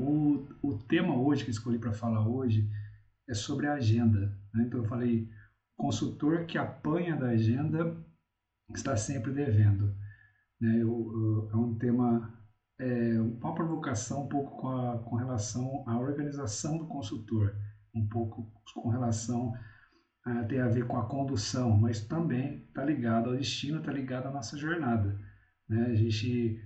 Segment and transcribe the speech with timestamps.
[0.00, 2.68] O, o tema hoje que escolhi para falar hoje
[3.28, 4.36] é sobre a agenda.
[4.52, 4.64] Né?
[4.66, 5.28] Então eu falei
[5.76, 7.96] consultor que apanha da agenda
[8.74, 9.94] está sempre devendo.
[10.60, 10.82] Né?
[10.82, 12.32] Eu, eu, é um tema,
[12.78, 17.54] é, uma provocação um pouco com, a, com relação à organização do consultor,
[17.94, 19.54] um pouco com relação
[20.24, 24.26] a, tem a ver com a condução, mas também está ligado ao destino, está ligado
[24.26, 25.18] à nossa jornada.
[25.68, 25.86] Né?
[25.86, 26.60] A gente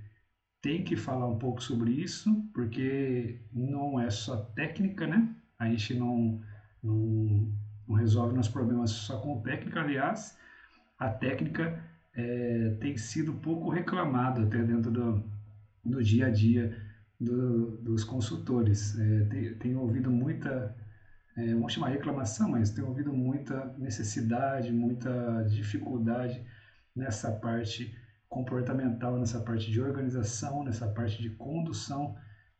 [0.64, 5.28] tem que falar um pouco sobre isso, porque não é só técnica, né?
[5.58, 6.40] A gente não,
[6.82, 7.52] não,
[7.86, 10.38] não resolve nossos problemas só com técnica, aliás,
[10.98, 15.22] a técnica é, tem sido pouco reclamada até dentro do,
[15.84, 16.74] do dia a dia
[17.20, 18.98] do, dos consultores.
[18.98, 20.74] É, tem, tem ouvido muita,
[21.36, 26.42] é, vamos chamar reclamação, mas tem ouvido muita necessidade, muita dificuldade
[26.96, 27.94] nessa parte
[28.34, 32.16] comportamental, nessa parte de organização, nessa parte de condução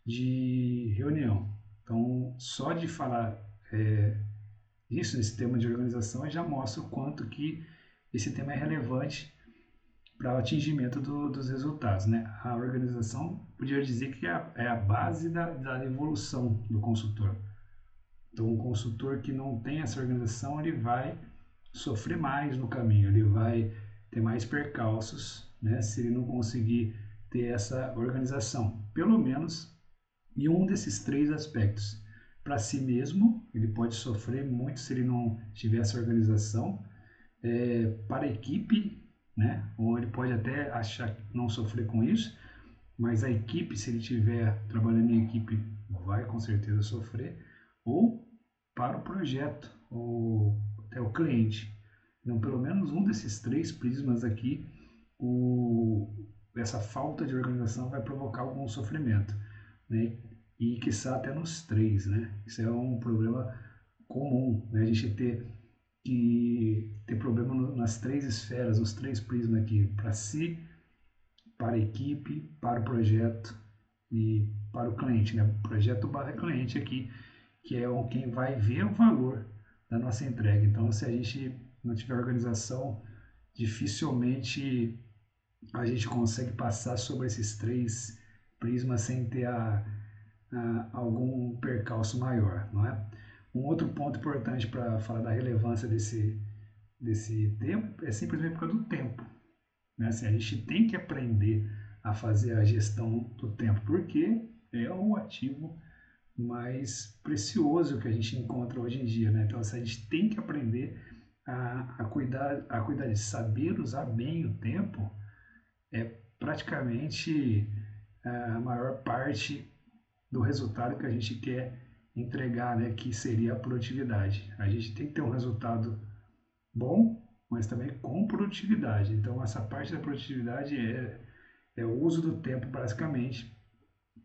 [0.06, 1.52] de reunião.
[1.82, 3.36] Então, só de falar
[3.72, 4.16] é,
[4.88, 7.66] isso nesse tema de organização já mostra o quanto que
[8.12, 9.34] esse tema é relevante
[10.16, 12.06] para o atingimento do, dos resultados.
[12.06, 12.24] Né?
[12.44, 17.34] A organização, podia dizer que é a, é a base da, da evolução do consultor.
[18.32, 21.18] Então, um consultor que não tem essa organização, ele vai
[21.72, 23.72] sofrer mais no caminho, ele vai
[24.10, 26.94] ter mais percalços né, se ele não conseguir
[27.30, 29.74] ter essa organização, pelo menos
[30.36, 32.04] em um desses três aspectos.
[32.44, 36.84] Para si mesmo, ele pode sofrer muito se ele não tiver essa organização.
[37.42, 39.02] É, para a equipe,
[39.34, 42.38] né, ou ele pode até achar não sofrer com isso,
[42.98, 45.58] mas a equipe, se ele estiver trabalhando em equipe,
[46.04, 47.38] vai com certeza sofrer.
[47.84, 48.28] Ou
[48.74, 51.74] para o projeto, ou até o cliente.
[52.22, 54.66] Então, pelo menos um desses três prismas aqui
[55.18, 56.08] o,
[56.56, 59.34] essa falta de organização vai provocar algum sofrimento,
[59.88, 60.16] né?
[60.58, 62.32] E quiçá até nos três, né?
[62.46, 63.54] Isso é um problema
[64.08, 64.82] comum, né?
[64.82, 65.46] A gente ter
[66.04, 70.58] que ter problema no, nas três esferas, os três prismas aqui, para si,
[71.56, 73.56] para a equipe, para o projeto
[74.10, 75.54] e para o cliente, né?
[75.62, 77.10] Projeto barra cliente aqui,
[77.62, 79.46] que é quem vai ver o valor
[79.90, 80.64] da nossa entrega.
[80.66, 83.02] Então, se a gente não tiver organização,
[83.54, 84.98] dificilmente
[85.72, 88.18] a gente consegue passar sobre esses três
[88.58, 89.84] prismas sem ter a,
[90.52, 93.06] a, algum percalço maior, não é?
[93.54, 96.40] Um outro ponto importante para falar da relevância desse,
[97.00, 99.24] desse tempo é simplesmente por causa do tempo.
[99.96, 100.08] Né?
[100.08, 101.70] Assim, a gente tem que aprender
[102.02, 105.78] a fazer a gestão do tempo, porque é o ativo
[106.36, 109.30] mais precioso que a gente encontra hoje em dia.
[109.30, 109.44] Né?
[109.44, 111.00] Então, assim, a gente tem que aprender
[111.46, 115.10] a, a, cuidar, a cuidar de saber usar bem o tempo
[115.94, 116.04] é
[116.40, 117.66] praticamente
[118.24, 119.64] é, a maior parte
[120.30, 121.80] do resultado que a gente quer
[122.16, 124.52] entregar, né, que seria a produtividade.
[124.58, 125.98] A gente tem que ter um resultado
[126.74, 129.12] bom, mas também com produtividade.
[129.12, 131.20] Então, essa parte da produtividade é,
[131.76, 133.56] é o uso do tempo, basicamente.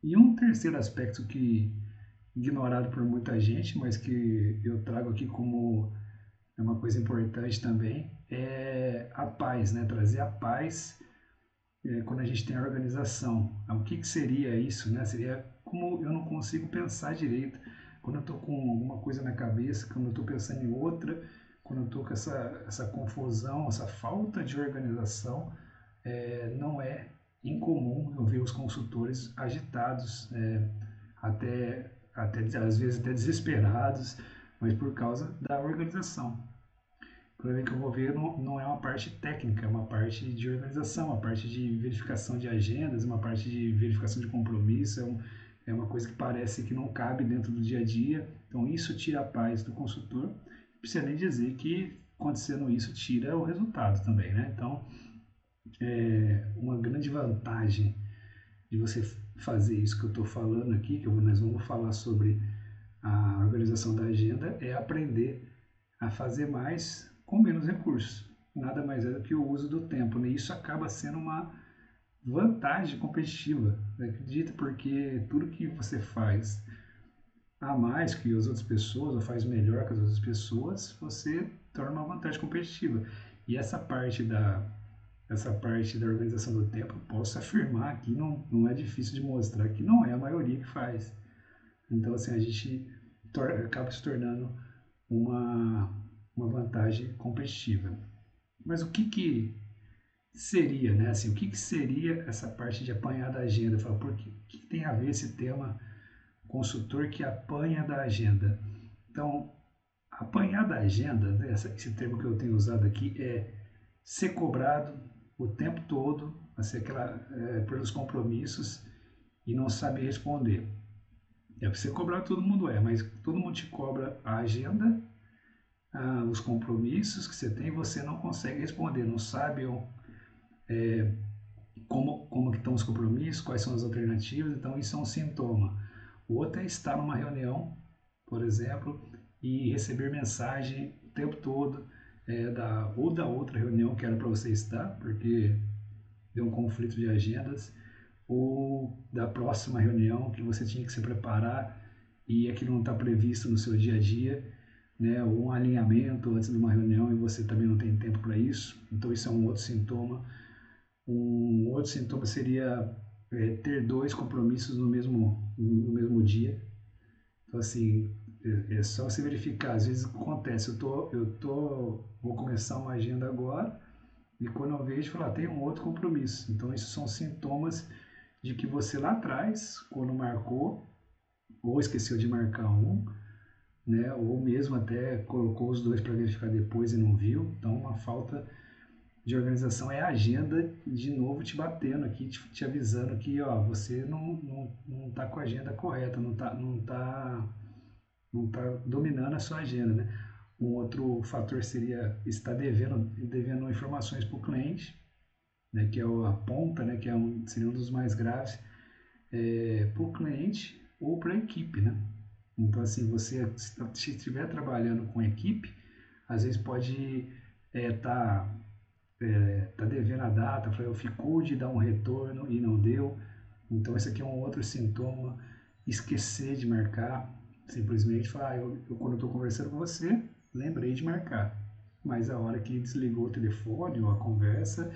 [0.01, 1.71] E um terceiro aspecto que
[2.35, 5.93] ignorado por muita gente, mas que eu trago aqui como
[6.57, 9.85] é uma coisa importante também, é a paz, né?
[9.85, 10.99] Trazer a paz
[11.85, 13.59] é, quando a gente tem a organização.
[13.63, 14.91] Então, o que, que seria isso?
[14.91, 15.05] Né?
[15.05, 17.59] Seria como eu não consigo pensar direito.
[18.01, 21.21] Quando eu estou com alguma coisa na cabeça, quando eu estou pensando em outra,
[21.63, 25.51] quando eu estou com essa, essa confusão, essa falta de organização,
[26.03, 27.09] é, não é
[27.43, 30.69] incomum eu ver os consultores agitados, é,
[31.21, 34.17] até, até às vezes até desesperados,
[34.59, 36.48] mas por causa da organização
[37.39, 40.49] problema que eu vou ver não, não é uma parte técnica, é uma parte de
[40.49, 45.21] organização, uma parte de verificação de agendas, uma parte de verificação de compromisso, é, um,
[45.65, 48.29] é uma coisa que parece que não cabe dentro do dia a dia.
[48.47, 50.35] Então, isso tira a paz do consultor.
[50.81, 54.51] Precisa nem dizer que, acontecendo isso, tira o resultado também, né?
[54.53, 54.85] Então,
[55.79, 57.95] é uma grande vantagem
[58.69, 59.01] de você
[59.37, 62.41] fazer isso que eu estou falando aqui, que nós vamos falar sobre
[63.01, 65.47] a organização da agenda, é aprender
[66.01, 68.27] a fazer mais com menos recursos.
[68.55, 70.17] Nada mais é do que o uso do tempo.
[70.17, 70.29] Né?
[70.29, 71.53] Isso acaba sendo uma
[72.25, 73.77] vantagem competitiva.
[73.97, 74.09] Né?
[74.09, 74.51] Acredita?
[74.53, 76.61] Porque tudo que você faz
[77.61, 82.01] a mais que as outras pessoas, ou faz melhor que as outras pessoas, você torna
[82.01, 83.03] uma vantagem competitiva.
[83.47, 84.67] E essa parte da,
[85.29, 89.69] essa parte da organização do tempo, posso afirmar que não, não é difícil de mostrar
[89.69, 91.15] que não é a maioria que faz.
[91.91, 92.87] Então, assim, a gente
[93.65, 94.51] acaba se tornando
[95.07, 95.98] uma,
[96.41, 97.97] uma vantagem competitiva.
[98.65, 99.57] Mas o que, que
[100.33, 101.09] seria, né?
[101.09, 103.79] Assim, o que, que seria essa parte de apanhar da agenda?
[103.79, 105.79] Falo, por que, que tem a ver esse tema
[106.49, 108.59] consultor que apanha da agenda.
[109.09, 109.53] Então,
[110.11, 113.53] apanhar da agenda, né, esse termo que eu tenho usado aqui, é
[114.03, 114.99] ser cobrado
[115.37, 118.83] o tempo todo, assim, aquela, é, pelos compromissos
[119.45, 120.67] e não saber responder.
[121.61, 125.01] É você cobrar, todo mundo é, mas todo mundo te cobra a agenda,
[125.93, 129.63] ah, os compromissos que você tem, você não consegue responder, não sabe
[130.67, 131.15] é,
[131.87, 135.77] como, como estão os compromissos, quais são as alternativas, então isso é um sintoma.
[136.27, 137.77] O outro é estar numa reunião,
[138.27, 139.09] por exemplo,
[139.41, 141.87] e receber mensagem o tempo todo,
[142.27, 145.59] é, da, ou da outra reunião que era para você estar, porque
[146.35, 147.73] deu um conflito de agendas,
[148.27, 151.81] ou da próxima reunião que você tinha que se preparar
[152.27, 154.53] e aquilo não está previsto no seu dia a dia,
[154.99, 158.37] né, ou um alinhamento antes de uma reunião e você também não tem tempo para
[158.37, 160.25] isso, então isso é um outro sintoma.
[161.07, 162.95] Um outro sintoma seria
[163.31, 166.61] é, ter dois compromissos no mesmo, no mesmo dia.
[167.47, 168.13] Então, assim,
[168.43, 169.75] é, é só você verificar.
[169.75, 173.79] Às vezes acontece, eu tô, eu tô, vou começar uma agenda agora
[174.39, 176.51] e quando eu vejo, falar, ah, tem um outro compromisso.
[176.51, 177.87] Então, isso são sintomas
[178.41, 180.87] de que você lá atrás, quando marcou,
[181.61, 183.05] ou esqueceu de marcar um,
[183.89, 187.55] né, ou mesmo até colocou os dois para verificar depois e não viu.
[187.57, 188.47] Então, uma falta
[189.25, 193.63] de organização é a agenda de novo te batendo aqui, te, te avisando que ó,
[193.63, 197.55] você não, não, não tá com a agenda correta, não tá, não tá,
[198.31, 200.29] não tá dominando a sua agenda, né?
[200.59, 204.95] Um outro fator seria estar devendo, devendo informações para o cliente,
[205.73, 208.59] né, que é a ponta, né, que é um, seria um dos mais graves,
[209.31, 211.79] é, para o cliente ou para a equipe.
[211.81, 211.95] Né?
[212.59, 213.49] Então, assim, você
[213.93, 215.73] se estiver trabalhando com equipe,
[216.27, 217.25] às vezes pode
[217.73, 218.55] estar é, tá,
[219.21, 223.17] é, tá devendo a data, eu ficou de dar um retorno e não deu.
[223.71, 225.37] Então, esse aqui é um outro sintoma,
[225.87, 227.33] esquecer de marcar,
[227.67, 230.21] simplesmente falar, ah, eu, eu quando estou conversando com você,
[230.53, 231.57] lembrei de marcar.
[232.03, 234.91] Mas a hora que desligou o telefone ou a conversa,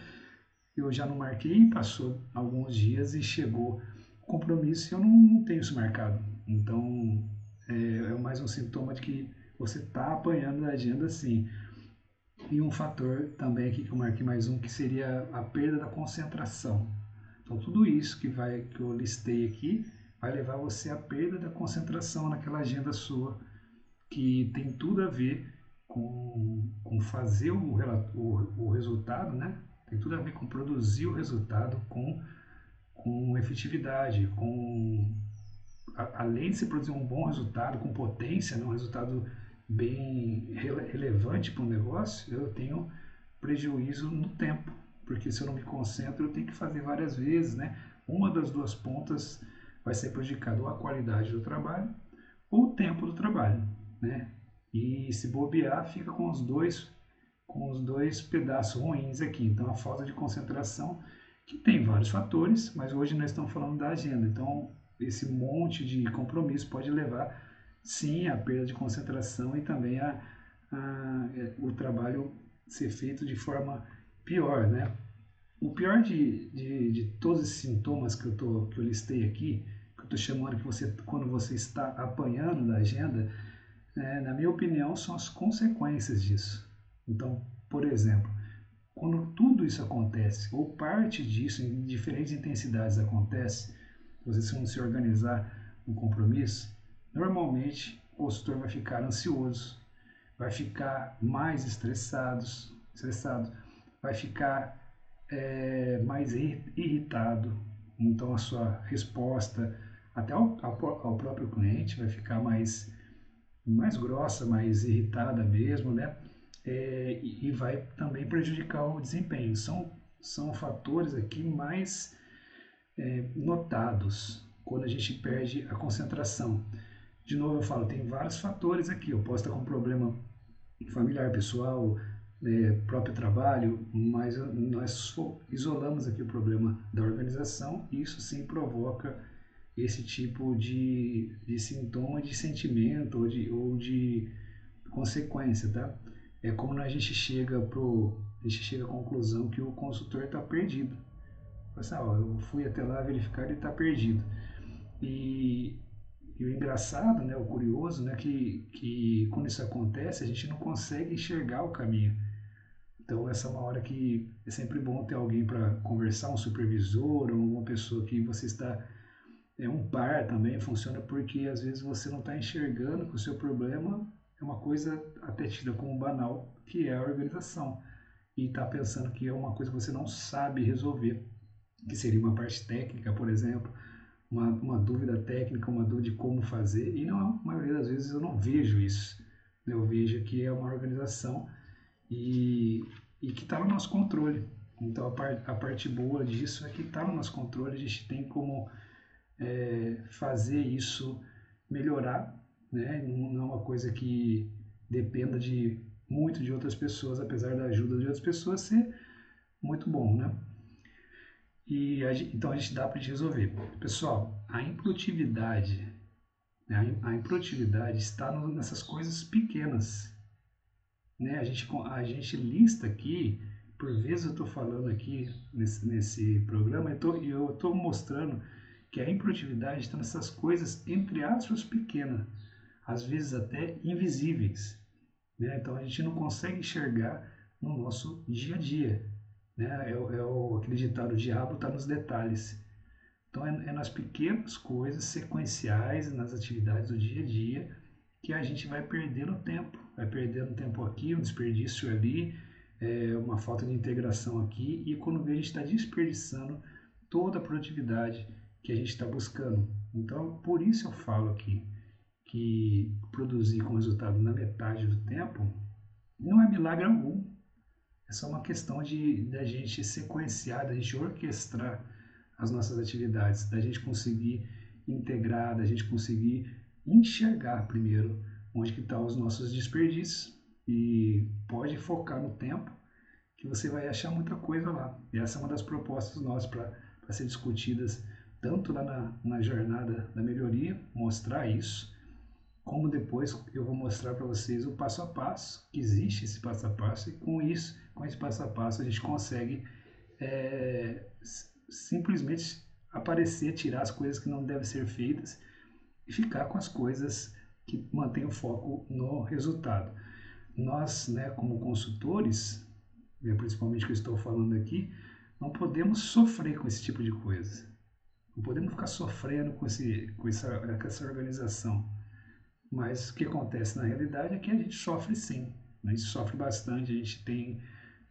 [0.75, 3.81] eu já não marquei, passou alguns dias e chegou
[4.21, 6.23] o compromisso e eu não, não tenho isso marcado.
[6.47, 7.23] Então,
[7.67, 11.47] é, é, mais um sintoma de que você está apanhando a agenda sim.
[12.51, 15.85] E um fator também aqui que eu marquei mais um, que seria a perda da
[15.85, 16.91] concentração.
[17.43, 19.85] Então, tudo isso que, vai, que eu listei aqui
[20.19, 23.39] vai levar você à perda da concentração naquela agenda sua
[24.09, 25.53] que tem tudo a ver
[25.87, 27.77] com, com fazer o,
[28.13, 29.61] o, o resultado, né?
[29.89, 32.21] Tem tudo a ver com produzir o resultado com,
[32.93, 35.13] com efetividade, com
[35.95, 38.65] além de se produzir um bom resultado, com potência, né?
[38.65, 39.23] um resultado
[39.67, 42.89] bem rele, relevante para o negócio, eu tenho
[43.39, 44.71] prejuízo no tempo,
[45.05, 47.77] porque se eu não me concentro, eu tenho que fazer várias vezes, né?
[48.07, 49.41] Uma das duas pontas
[49.83, 51.93] vai ser prejudicada ou a qualidade do trabalho
[52.49, 53.61] ou o tempo do trabalho
[54.03, 54.29] né?
[54.73, 56.91] E se bobear, fica com os dois
[57.47, 59.45] com os dois pedaços ruins aqui.
[59.45, 61.03] Então, a falta de concentração,
[61.45, 64.25] que tem vários fatores, mas hoje nós estamos falando da agenda.
[64.25, 64.75] Então,
[65.05, 67.41] esse monte de compromisso pode levar,
[67.81, 70.21] sim, à perda de concentração e também a,
[70.71, 72.31] a, o trabalho
[72.67, 73.85] ser feito de forma
[74.25, 74.91] pior, né?
[75.59, 79.65] O pior de, de, de todos esses sintomas que eu, tô, que eu listei aqui,
[79.95, 83.31] que eu estou chamando que você, quando você está apanhando da agenda,
[83.95, 86.69] é, na minha opinião, são as consequências disso.
[87.07, 88.29] Então, por exemplo,
[88.93, 93.73] quando tudo isso acontece, ou parte disso em diferentes intensidades acontece,
[94.25, 96.75] você não se organizar no compromisso,
[97.13, 99.79] normalmente o consultor vai ficar ansioso,
[100.37, 102.43] vai ficar mais estressado,
[102.93, 103.51] estressado
[104.01, 104.79] vai ficar
[105.29, 107.57] é, mais irritado,
[107.99, 109.79] então a sua resposta
[110.15, 112.91] até ao, ao, ao próprio cliente vai ficar mais
[113.65, 116.15] mais grossa, mais irritada mesmo, né?
[116.65, 119.55] É, e vai também prejudicar o desempenho.
[119.55, 122.15] São, são fatores aqui mais
[122.97, 126.63] é, notados quando a gente perde a concentração.
[127.25, 129.11] De novo, eu falo, tem vários fatores aqui.
[129.11, 130.15] Eu posso estar com problema
[130.91, 131.97] familiar, pessoal,
[132.43, 135.15] é, próprio trabalho, mas nós
[135.49, 139.17] isolamos aqui o problema da organização e isso sim provoca
[139.77, 144.29] esse tipo de, de sintoma de sentimento ou de, ou de
[144.91, 145.95] consequência, tá?
[146.43, 150.41] É como a gente chega pro, a gente chega à conclusão que o consultor está
[150.41, 150.95] perdido.
[151.75, 154.23] Assim, ó, eu fui até lá verificar ele está perdido.
[155.01, 155.79] E,
[156.39, 160.57] e, o engraçado, né, o curioso, né, que, que quando isso acontece a gente não
[160.57, 162.15] consegue enxergar o caminho.
[162.99, 167.31] Então essa é uma hora que é sempre bom ter alguém para conversar, um supervisor
[167.31, 168.81] ou uma pessoa que você está
[169.57, 173.35] é um par também funciona porque às vezes você não está enxergando que o seu
[173.35, 174.07] problema
[174.41, 177.81] é uma coisa até tida como banal, que é a organização.
[178.35, 181.23] E está pensando que é uma coisa que você não sabe resolver,
[181.87, 183.71] que seria uma parte técnica, por exemplo,
[184.29, 186.95] uma, uma dúvida técnica, uma dúvida de como fazer.
[186.95, 189.21] E não, a maioria das vezes eu não vejo isso.
[189.65, 191.47] Eu vejo que é uma organização
[192.09, 192.83] e,
[193.21, 194.47] e que está no nosso controle.
[194.81, 198.07] Então a, par, a parte boa disso é que está no nosso controle, a gente
[198.07, 198.69] tem como
[199.39, 201.21] é, fazer isso
[201.69, 202.37] melhorar,
[202.71, 203.01] né?
[203.07, 204.51] não é uma coisa que
[204.89, 208.93] dependa de muito de outras pessoas, apesar da ajuda de outras pessoas ser
[209.61, 210.35] muito bom, né?
[211.65, 213.53] E a gente, então a gente dá para resolver.
[213.79, 215.93] Pessoal, a improdutividade,
[216.67, 216.95] né?
[217.01, 220.13] a improdutividade está no, nessas coisas pequenas,
[221.19, 221.39] né?
[221.39, 223.41] A gente a gente lista aqui,
[223.77, 228.41] por vezes eu estou falando aqui nesse, nesse programa e eu estou mostrando
[228.91, 232.27] que a improdutividade está nessas coisas, entre aspas, pequenas,
[232.85, 234.79] às vezes até invisíveis.
[235.39, 235.57] Né?
[235.57, 237.27] Então a gente não consegue enxergar
[237.61, 239.12] no nosso dia a dia.
[239.57, 239.91] Né?
[239.91, 242.61] É, é o, aquele ditado, o diabo está nos detalhes.
[243.29, 247.77] Então é, é nas pequenas coisas sequenciais, nas atividades do dia a dia,
[248.21, 249.77] que a gente vai perdendo tempo.
[249.95, 252.33] Vai perdendo tempo aqui, um desperdício ali,
[252.79, 256.61] é, uma falta de integração aqui, e quando vê a gente está desperdiçando
[257.09, 258.27] toda a produtividade
[258.63, 259.69] que a gente está buscando.
[259.93, 261.61] Então, por isso eu falo aqui
[262.25, 265.53] que produzir com resultado na metade do tempo
[266.19, 267.23] não é milagre algum.
[268.13, 271.83] É só uma questão de da gente sequenciar, da gente orquestrar
[272.37, 274.47] as nossas atividades, da gente conseguir
[274.87, 276.45] integrar, da gente conseguir
[276.85, 282.71] enxergar primeiro onde que estão tá os nossos desperdícios e pode focar no tempo
[283.35, 284.95] que você vai achar muita coisa lá.
[285.11, 288.05] E essa é uma das propostas nossas para ser discutidas
[288.39, 291.91] tanto lá na, na jornada da melhoria, mostrar isso,
[292.63, 296.65] como depois eu vou mostrar para vocês o passo a passo, que existe esse passo
[296.65, 299.63] a passo, e com isso, com esse passo a passo, a gente consegue
[300.19, 301.05] é,
[301.69, 305.39] simplesmente aparecer, tirar as coisas que não devem ser feitas
[306.07, 309.93] e ficar com as coisas que mantêm o foco no resultado.
[310.55, 312.65] Nós, né, como consultores,
[313.21, 314.91] né, principalmente que eu estou falando aqui,
[315.39, 317.67] não podemos sofrer com esse tipo de coisa.
[318.35, 321.87] Não podemos ficar sofrendo com, esse, com, essa, com essa organização.
[322.73, 325.53] Mas o que acontece na realidade é que a gente sofre sim.
[325.83, 325.91] Né?
[325.91, 327.61] A gente sofre bastante, a gente tem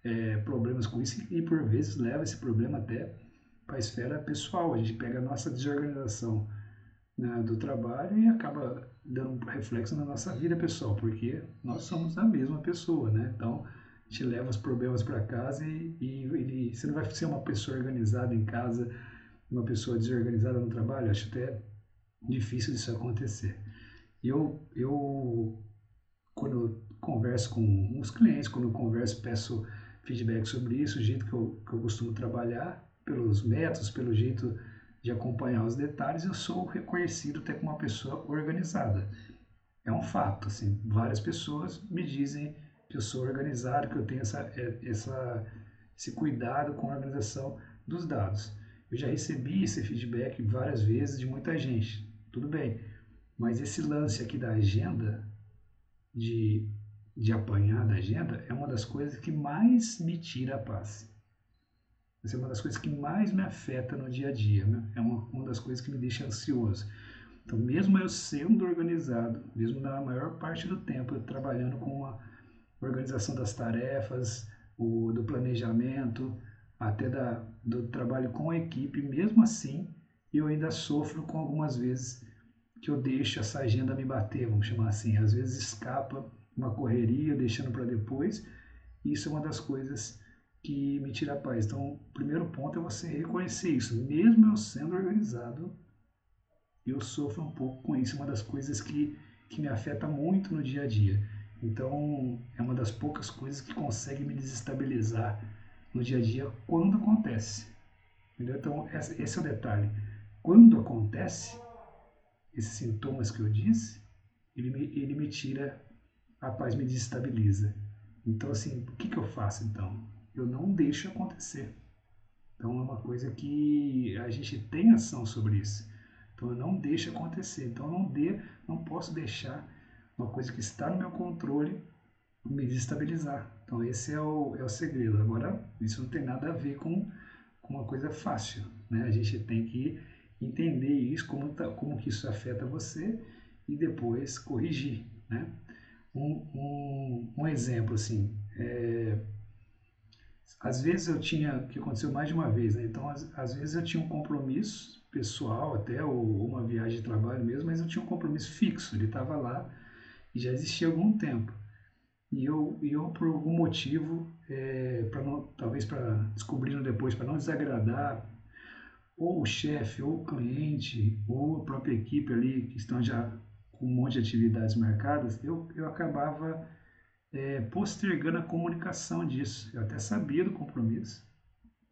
[0.05, 3.15] é, problemas com isso e por vezes leva esse problema até
[3.67, 4.75] para a esfera pessoal.
[4.75, 6.49] A gente pega a nossa desorganização
[7.19, 12.17] né, do trabalho e acaba dando um reflexo na nossa vida pessoal, porque nós somos
[12.17, 13.33] a mesma pessoa, né?
[13.35, 17.27] Então a gente leva os problemas para casa e, e, e você não vai ser
[17.27, 18.89] uma pessoa organizada em casa
[19.53, 21.61] uma pessoa desorganizada no trabalho, acho até
[22.23, 23.57] difícil disso acontecer.
[24.23, 25.63] Eu, eu
[26.35, 29.67] quando eu converso com os clientes, quando eu converso, peço
[30.03, 34.59] feedback sobre isso, o jeito que eu, que eu costumo trabalhar, pelos métodos, pelo jeito
[35.03, 39.11] de acompanhar os detalhes, eu sou reconhecido até como uma pessoa organizada.
[39.85, 42.55] É um fato, assim, várias pessoas me dizem
[42.89, 45.45] que eu sou organizado, que eu tenho essa, é, essa,
[45.97, 48.57] esse cuidado com a organização dos dados.
[48.91, 52.09] Eu já recebi esse feedback várias vezes de muita gente.
[52.31, 52.79] Tudo bem.
[53.43, 55.29] Mas esse lance aqui da agenda,
[56.15, 56.65] de,
[57.17, 61.13] de apanhar da agenda, é uma das coisas que mais me tira a paz.
[62.23, 64.65] Essa é uma das coisas que mais me afeta no dia a dia.
[64.65, 64.89] Né?
[64.95, 66.89] É uma, uma das coisas que me deixa ansioso.
[67.45, 72.17] Então, mesmo eu sendo organizado, mesmo na maior parte do tempo, eu trabalhando com a
[72.81, 76.33] organização das tarefas, o, do planejamento,
[76.79, 79.93] até da, do trabalho com a equipe, mesmo assim
[80.33, 82.25] eu ainda sofro com algumas vezes
[82.83, 85.17] que eu deixo essa agenda me bater, vamos chamar assim.
[85.17, 88.45] Às vezes escapa uma correria, deixando para depois.
[89.05, 90.21] Isso é uma das coisas
[90.61, 91.67] que me tira a paz.
[91.67, 94.05] Então, o primeiro ponto é você reconhecer isso.
[94.05, 95.73] Mesmo eu sendo organizado,
[96.85, 98.17] eu sofro um pouco com isso.
[98.17, 99.17] É uma das coisas que,
[99.49, 101.23] que me afeta muito no dia a dia.
[101.63, 105.41] Então, é uma das poucas coisas que consegue me desestabilizar
[105.95, 107.65] no dia a dia quando acontece.
[108.35, 108.57] Entendeu?
[108.57, 109.89] Então, esse é o detalhe.
[110.43, 111.62] Quando acontece,
[112.53, 114.03] esses sintomas que eu disse,
[114.55, 115.85] ele me, ele me tira
[116.41, 117.75] a paz, me desestabiliza.
[118.27, 120.09] Então, assim, o que, que eu faço então?
[120.35, 121.75] Eu não deixo acontecer.
[122.57, 125.89] Então, é uma coisa que a gente tem ação sobre isso.
[126.35, 127.67] Então, eu não deixo acontecer.
[127.67, 129.69] Então, não, de, não posso deixar
[130.17, 131.83] uma coisa que está no meu controle
[132.45, 133.51] me desestabilizar.
[133.65, 135.21] Então esse é o, é o segredo.
[135.21, 137.11] Agora, isso não tem nada a ver com,
[137.61, 138.65] com uma coisa fácil.
[138.91, 139.05] Né?
[139.05, 139.99] A gente tem que
[140.45, 143.19] entender isso, como, tá, como que isso afeta você
[143.69, 145.49] e depois corrigir, né?
[146.15, 149.19] Um, um, um exemplo, assim, é,
[150.61, 152.85] às vezes eu tinha, que aconteceu mais de uma vez, né?
[152.85, 157.45] Então, às, às vezes eu tinha um compromisso pessoal até, ou uma viagem de trabalho
[157.45, 159.71] mesmo, mas eu tinha um compromisso fixo, ele estava lá
[160.35, 161.53] e já existia algum tempo.
[162.31, 165.23] E eu, eu por algum motivo, é, para
[165.57, 168.25] talvez para descobrindo depois, para não desagradar
[169.17, 173.39] ou o chefe, ou o cliente, ou a própria equipe ali que estão já
[173.73, 176.67] com um monte de atividades marcadas, eu, eu acabava
[177.33, 179.71] é, postergando a comunicação disso.
[179.75, 181.27] Eu até sabia do compromisso,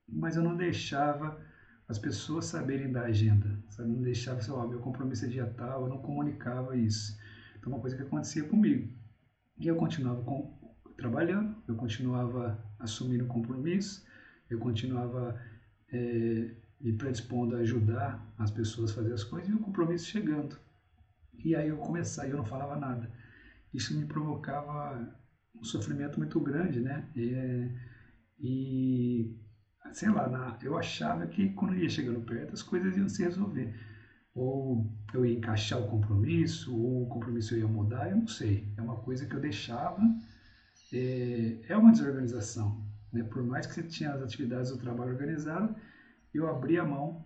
[0.08, 1.40] mas eu não deixava
[1.88, 3.60] as pessoas saberem da agenda.
[3.70, 3.88] Sabe?
[3.88, 7.18] Não deixava, assim, ó, meu compromisso é dia tal, eu não comunicava isso.
[7.58, 8.88] Então, uma coisa que acontecia comigo.
[9.58, 10.56] E eu continuava com,
[10.96, 14.06] trabalhando, eu continuava assumindo compromisso,
[14.48, 15.38] eu continuava
[15.92, 20.56] é, me predispondo a ajudar as pessoas a fazer as coisas e o compromisso chegando.
[21.44, 23.10] E aí eu começava, eu não falava nada.
[23.72, 25.14] Isso me provocava
[25.54, 27.08] um sofrimento muito grande, né?
[27.14, 27.70] E,
[28.38, 29.36] e
[29.92, 33.74] sei lá, na, eu achava que quando ia chegando perto as coisas iam se resolver.
[34.34, 38.72] Ou eu ia encaixar o compromisso, ou o compromisso ia mudar, eu não sei.
[38.76, 40.00] É uma coisa que eu deixava.
[40.92, 42.84] É, é uma desorganização.
[43.12, 43.22] Né?
[43.24, 45.74] Por mais que você tinha as atividades do trabalho organizado,
[46.32, 47.24] eu abri a mão,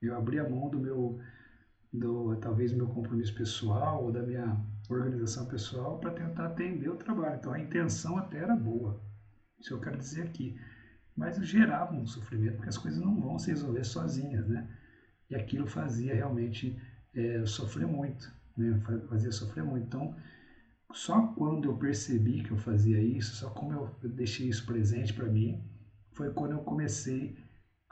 [0.00, 1.18] eu abri a mão do meu,
[1.92, 7.36] do, talvez meu compromisso pessoal ou da minha organização pessoal para tentar atender o trabalho.
[7.36, 9.00] Então a intenção até era boa,
[9.58, 10.58] isso eu quero dizer aqui.
[11.16, 14.68] Mas gerava um sofrimento porque as coisas não vão se resolver sozinhas, né?
[15.28, 16.76] E aquilo fazia realmente
[17.14, 18.80] é, sofrer muito, né?
[19.08, 19.86] Fazia sofrer muito.
[19.86, 20.16] Então,
[20.92, 25.26] só quando eu percebi que eu fazia isso, só como eu deixei isso presente para
[25.26, 25.62] mim,
[26.12, 27.36] foi quando eu comecei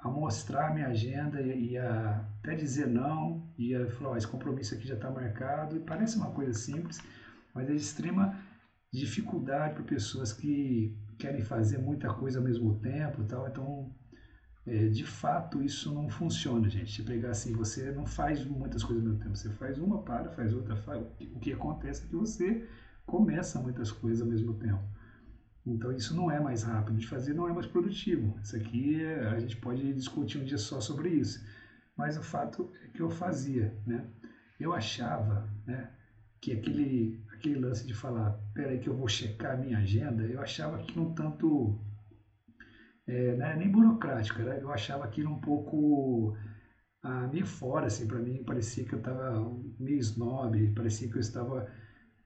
[0.02, 4.26] a mostrar minha agenda e, e a até dizer não, e a falar, oh, esse
[4.26, 6.98] compromisso aqui já está marcado, e parece uma coisa simples,
[7.54, 8.34] mas é de extrema
[8.92, 13.94] dificuldade para pessoas que querem fazer muita coisa ao mesmo tempo tal, então
[14.66, 16.92] é, de fato isso não funciona, gente.
[16.92, 20.30] Se pegar assim, você não faz muitas coisas ao mesmo tempo, você faz uma, para,
[20.30, 21.04] faz outra, faz...
[21.32, 22.66] o que acontece é que você
[23.04, 24.82] começa muitas coisas ao mesmo tempo.
[25.74, 28.38] Então isso não é mais rápido de fazer, não é mais produtivo.
[28.42, 31.44] Isso aqui a gente pode discutir um dia só sobre isso.
[31.96, 34.06] Mas o fato é que eu fazia, né?
[34.58, 35.90] Eu achava, né,
[36.40, 40.40] que aquele aquele lance de falar, peraí que eu vou checar a minha agenda, eu
[40.40, 41.78] achava aquilo um tanto
[43.06, 44.58] é, né, nem burocrático, né?
[44.60, 46.36] eu achava aquilo um pouco
[47.02, 49.40] ah, meio fora, assim, para mim parecia que eu estava
[49.78, 51.66] meio snob, parecia que eu estava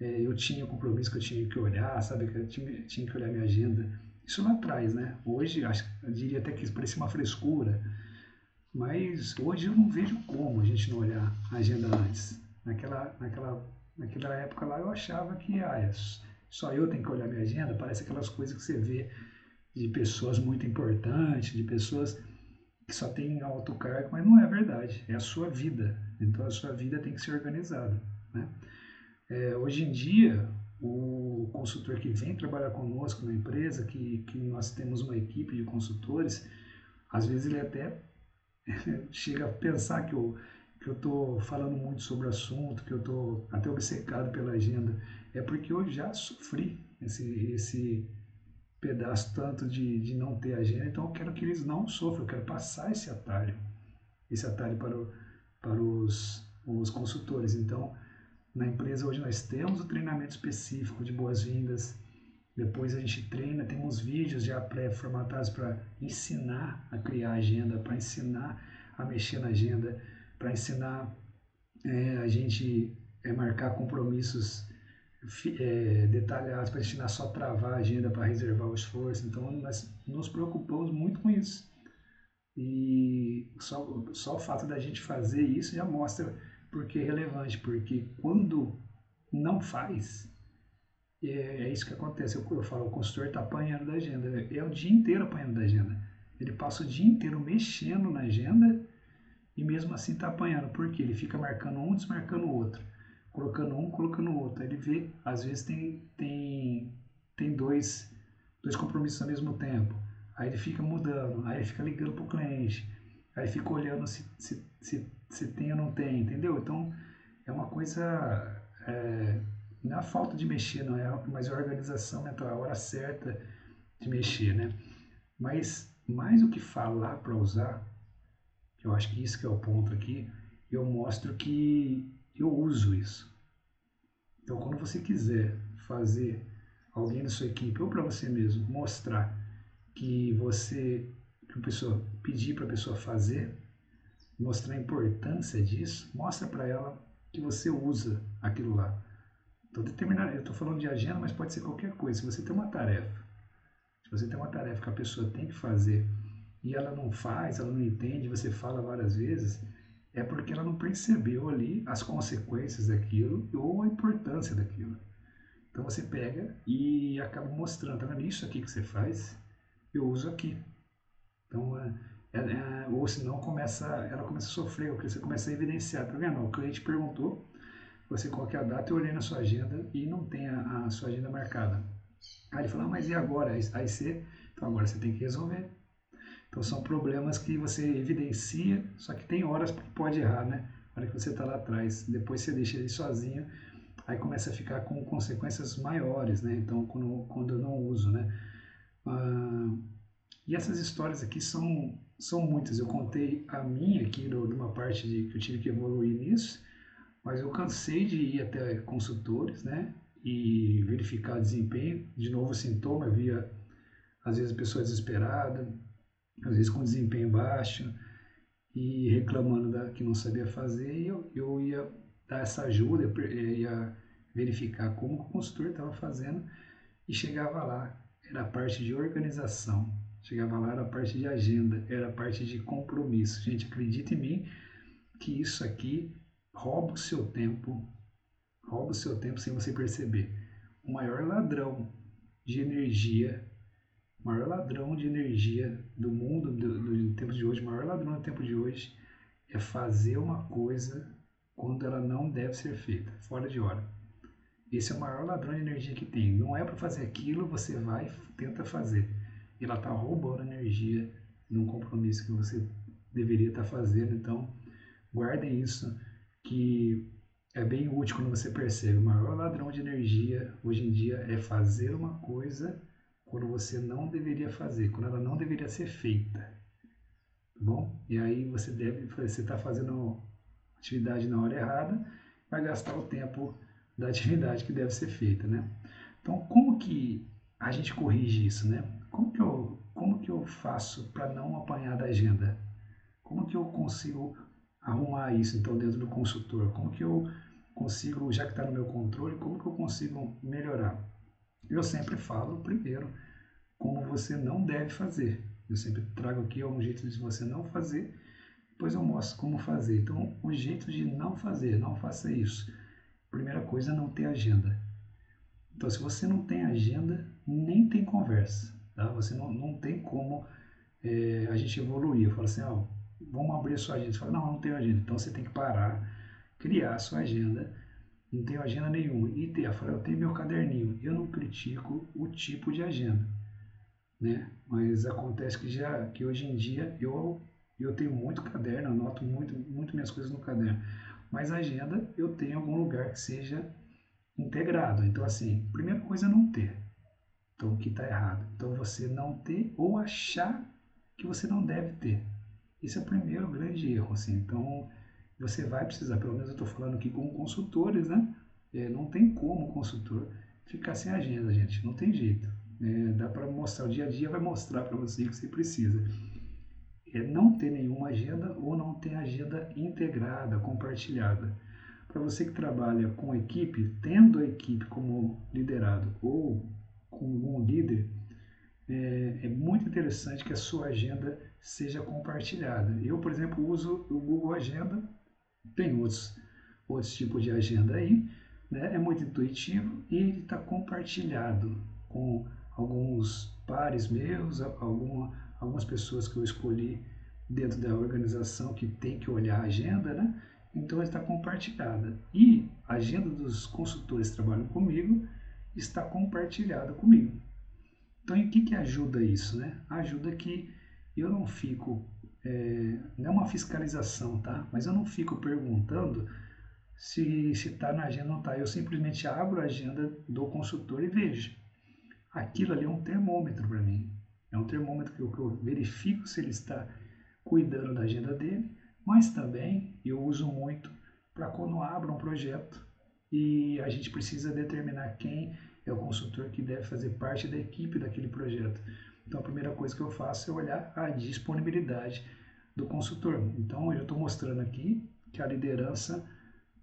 [0.01, 2.27] é, eu tinha compromisso que eu tinha que olhar, sabe?
[2.27, 3.89] Que eu tinha, tinha que olhar minha agenda.
[4.27, 5.17] Isso lá atrás, né?
[5.25, 7.81] Hoje, acho, eu diria até que parecia uma frescura,
[8.73, 12.43] mas hoje eu não vejo como a gente não olhar a agenda antes.
[12.65, 15.93] Naquela, naquela, naquela época lá eu achava que ah, é
[16.49, 19.11] só eu tenho que olhar minha agenda, parece aquelas coisas que você vê
[19.75, 22.17] de pessoas muito importantes, de pessoas
[22.87, 25.99] que só têm alto cargo, mas não é verdade, é a sua vida.
[26.21, 28.01] Então a sua vida tem que ser organizada,
[28.33, 28.49] né?
[29.35, 30.49] É, hoje em dia,
[30.81, 35.65] o consultor que vem trabalhar conosco na empresa, que, que nós temos uma equipe de
[35.65, 36.49] consultores,
[37.11, 38.01] às vezes ele até
[39.11, 40.39] chega a pensar que eu
[40.81, 45.01] que eu estou falando muito sobre o assunto, que eu estou até obcecado pela agenda,
[45.33, 48.07] é porque eu já sofri esse, esse
[48.83, 52.29] pedaço tanto de, de não ter agenda, então eu quero que eles não sofram, eu
[52.29, 53.57] quero passar esse atalho,
[54.31, 55.11] esse atalho para, o,
[55.63, 57.55] para os, os consultores.
[57.55, 57.97] Então,
[58.55, 61.99] na empresa hoje nós temos o treinamento específico de boas-vindas.
[62.57, 68.63] Depois a gente treina, temos vídeos já pré-formatados para ensinar a criar agenda, para ensinar
[68.97, 70.01] a mexer na agenda,
[70.39, 71.17] para ensinar
[71.85, 74.65] é, a gente é, marcar compromissos
[75.59, 79.27] é, detalhados, para ensinar só travar a agenda para reservar o esforço.
[79.27, 81.69] Então nós nos preocupamos muito com isso.
[82.57, 86.39] E só, só o fato da gente fazer isso já mostra
[86.75, 88.77] porque é relevante, porque quando
[89.33, 90.29] não faz,
[91.23, 92.37] é, é isso que acontece.
[92.37, 95.61] Eu, eu falo, o consultor está apanhando da agenda, é o dia inteiro apanhando da
[95.61, 95.97] agenda.
[96.41, 98.85] Ele passa o dia inteiro mexendo na agenda
[99.57, 102.83] e mesmo assim está apanhando, porque ele fica marcando um, desmarcando o outro,
[103.31, 104.61] colocando um, colocando o outro.
[104.61, 106.93] Aí ele vê, às vezes tem, tem,
[107.37, 108.13] tem dois,
[108.61, 109.95] dois compromissos ao mesmo tempo.
[110.37, 112.93] Aí ele fica mudando, aí ele fica ligando para o cliente,
[113.37, 116.59] aí fica olhando se, se, se se tem ou não tem, entendeu?
[116.59, 116.93] Então
[117.47, 118.03] é uma coisa.
[118.87, 119.41] É,
[119.83, 123.39] não é a falta de mexer, não é, mas a organização mental, a hora certa
[124.01, 124.73] de mexer, né?
[125.39, 127.87] Mas mais do que falar para usar,
[128.83, 130.31] eu acho que isso que é o ponto aqui,
[130.71, 133.33] eu mostro que eu uso isso.
[134.43, 136.47] Então, quando você quiser fazer
[136.93, 139.37] alguém da sua equipe ou para você mesmo mostrar
[139.95, 141.09] que você,
[141.55, 143.57] que a pessoa pedir para a pessoa fazer,
[144.37, 147.01] mostrar a importância disso, mostra para ela
[147.33, 149.01] que você usa aquilo lá.
[149.71, 152.19] Então, determinar, eu estou falando de agenda, mas pode ser qualquer coisa.
[152.19, 153.25] Se você tem uma tarefa,
[154.03, 156.09] se você tem uma tarefa que a pessoa tem que fazer
[156.63, 159.63] e ela não faz, ela não entende, você fala várias vezes,
[160.13, 164.97] é porque ela não percebeu ali as consequências daquilo ou a importância daquilo.
[165.71, 169.37] Então você pega e acaba mostrando, tá vendo isso aqui que você faz?
[169.93, 170.57] Eu uso aqui.
[171.55, 171.95] Então, é,
[172.33, 176.19] é, é, ou senão começa, ela começa a sofrer, porque você começa a evidenciar, tá
[176.19, 176.43] vendo?
[176.45, 177.49] O cliente perguntou,
[178.11, 181.09] você coloca a data, eu olhei na sua agenda e não tem a, a sua
[181.11, 181.85] agenda marcada.
[182.51, 183.53] Aí ele fala, ah, mas e agora?
[183.53, 184.21] Aí você,
[184.53, 185.65] então agora você tem que resolver.
[186.49, 190.69] Então são problemas que você evidencia, só que tem horas que pode errar, né?
[190.97, 193.47] A hora que você está lá atrás, depois você deixa ele sozinho,
[194.07, 196.57] aí começa a ficar com consequências maiores, né?
[196.57, 198.27] Então quando, quando eu não uso, né?
[199.07, 199.69] Ah,
[200.47, 202.79] e essas histórias aqui são, são muitas.
[202.79, 206.63] Eu contei a minha aqui de uma parte de, que eu tive que evoluir nisso,
[207.25, 209.95] mas eu cansei de ir até consultores, né?
[210.23, 212.09] E verificar desempenho.
[212.17, 213.51] De novo, sintoma, via
[214.25, 215.73] às vezes pessoa desesperada,
[216.43, 217.93] às vezes com desempenho baixo
[218.75, 221.91] e reclamando da, que não sabia fazer, e eu, eu ia
[222.29, 223.97] dar essa ajuda, eu ia
[224.35, 226.45] verificar como o consultor estava fazendo
[227.07, 231.85] e chegava lá, era a parte de organização, chegava lá, era a parte de agenda,
[231.89, 233.43] era a parte de compromisso.
[233.43, 234.49] Gente, acredita em mim
[235.21, 236.13] que isso aqui
[236.53, 237.89] rouba o seu tempo,
[238.67, 240.35] rouba o seu tempo sem você perceber.
[240.83, 241.93] O maior ladrão
[242.45, 243.49] de energia
[244.25, 248.15] o maior ladrão de energia do mundo do, do tempo de hoje, o maior ladrão
[248.15, 248.97] do tempo de hoje
[249.51, 251.15] é fazer uma coisa
[251.55, 253.87] quando ela não deve ser feita, fora de hora.
[254.73, 256.35] Esse é o maior ladrão de energia que tem.
[256.35, 259.09] Não é para fazer aquilo, você vai tenta fazer.
[259.65, 261.11] Ela está roubando energia
[261.49, 262.67] num compromisso que você
[263.13, 264.15] deveria estar tá fazendo.
[264.15, 264.53] Então,
[265.13, 265.97] guardem isso,
[266.43, 267.07] que
[267.55, 268.99] é bem útil quando você percebe.
[268.99, 272.83] O maior ladrão de energia hoje em dia é fazer uma coisa
[273.25, 276.39] quando você não deveria fazer, quando ela não deveria ser feita.
[276.39, 278.05] Tá bom?
[278.09, 280.23] E aí você deve, você está fazendo
[280.77, 282.05] atividade na hora errada,
[282.51, 283.59] vai gastar o tempo
[283.97, 285.71] da atividade que deve ser feita, né?
[286.21, 287.27] Então, como que
[287.59, 288.85] a gente corrige isso, né?
[289.15, 292.59] Como que eu, como que eu faço para não apanhar da agenda?
[293.23, 294.37] Como que eu consigo
[294.81, 296.73] arrumar isso, então, dentro do consultor?
[296.73, 297.31] Como que eu
[297.73, 300.99] consigo, já que está no meu controle, como que eu consigo melhorar?
[301.71, 303.09] Eu sempre falo primeiro
[303.79, 305.49] como você não deve fazer.
[305.71, 308.19] Eu sempre trago aqui um jeito de você não fazer,
[308.71, 310.01] depois eu mostro como fazer.
[310.01, 312.69] Então, o jeito de não fazer, não faça isso.
[313.31, 314.77] Primeira coisa, não ter agenda.
[315.73, 318.75] Então, se você não tem agenda, nem tem conversa.
[318.95, 319.09] Tá?
[319.09, 320.47] Você não, não tem como
[321.03, 322.25] é, a gente evoluir.
[322.25, 322.85] Eu falo assim, ó,
[323.21, 324.13] vamos abrir a sua agenda.
[324.13, 324.99] Você fala, não, não tenho agenda.
[324.99, 326.09] Então, você tem que parar,
[326.59, 327.75] criar a sua agenda
[328.35, 329.31] não tenho agenda nenhuma.
[329.31, 330.99] E tem, eu tenho meu caderninho.
[331.01, 333.27] Eu não critico o tipo de agenda,
[334.21, 334.51] né?
[334.67, 337.41] Mas acontece que já que hoje em dia eu
[337.79, 340.83] eu tenho muito caderno, anoto muito muito minhas coisas no caderno.
[341.31, 343.69] Mas a agenda eu tenho em algum lugar que seja
[344.39, 345.05] integrado.
[345.05, 346.84] Então assim, primeira coisa é não ter.
[347.57, 348.47] Então o que está errado?
[348.55, 350.69] Então você não ter ou achar
[351.17, 352.25] que você não deve ter.
[352.83, 354.35] Esse é o primeiro grande erro, assim.
[354.35, 354.89] Então
[355.39, 358.35] você vai precisar, pelo menos eu estou falando aqui com consultores, né?
[358.73, 360.29] É, não tem como o consultor
[360.65, 362.49] ficar sem agenda, gente, não tem jeito.
[362.81, 366.05] É, dá para mostrar, o dia a dia vai mostrar para você que você precisa.
[367.13, 371.57] É não ter nenhuma agenda ou não ter agenda integrada, compartilhada.
[372.09, 376.69] Para você que trabalha com equipe, tendo a equipe como liderado ou
[377.19, 378.09] com um líder,
[378.89, 383.01] é, é, muito interessante que a sua agenda seja compartilhada.
[383.03, 385.03] Eu, por exemplo, uso o Google Agenda
[385.75, 386.37] tem outros,
[386.87, 388.29] outros tipos de agenda aí,
[388.71, 388.95] né?
[388.95, 392.47] é muito intuitivo e ele está compartilhado com
[392.77, 397.01] alguns pares meus, alguma, algumas pessoas que eu escolhi
[397.49, 400.43] dentro da organização que tem que olhar a agenda, né?
[400.75, 402.19] Então está compartilhada.
[402.33, 405.27] E a agenda dos consultores que trabalham comigo
[405.77, 407.41] está compartilhada comigo.
[408.23, 409.59] Então, o que, que ajuda isso?
[409.59, 409.81] Né?
[409.91, 410.73] Ajuda que
[411.17, 412.11] eu não fico
[412.45, 414.69] é, não é uma fiscalização, tá?
[414.71, 416.29] Mas eu não fico perguntando
[416.97, 418.59] se está na agenda ou não está.
[418.59, 421.57] Eu simplesmente abro a agenda do consultor e vejo.
[422.31, 424.13] Aquilo ali é um termômetro para mim.
[424.53, 426.87] É um termômetro que eu, que eu verifico se ele está
[427.45, 430.91] cuidando da agenda dele mas também eu uso muito
[431.35, 432.85] para quando abro um projeto
[433.35, 437.99] e a gente precisa determinar quem é o consultor que deve fazer parte da equipe
[437.99, 438.81] daquele projeto.
[439.27, 442.25] Então a primeira coisa que eu faço é olhar a disponibilidade
[442.77, 443.35] do consultor.
[443.59, 446.25] Então eu estou mostrando aqui que a liderança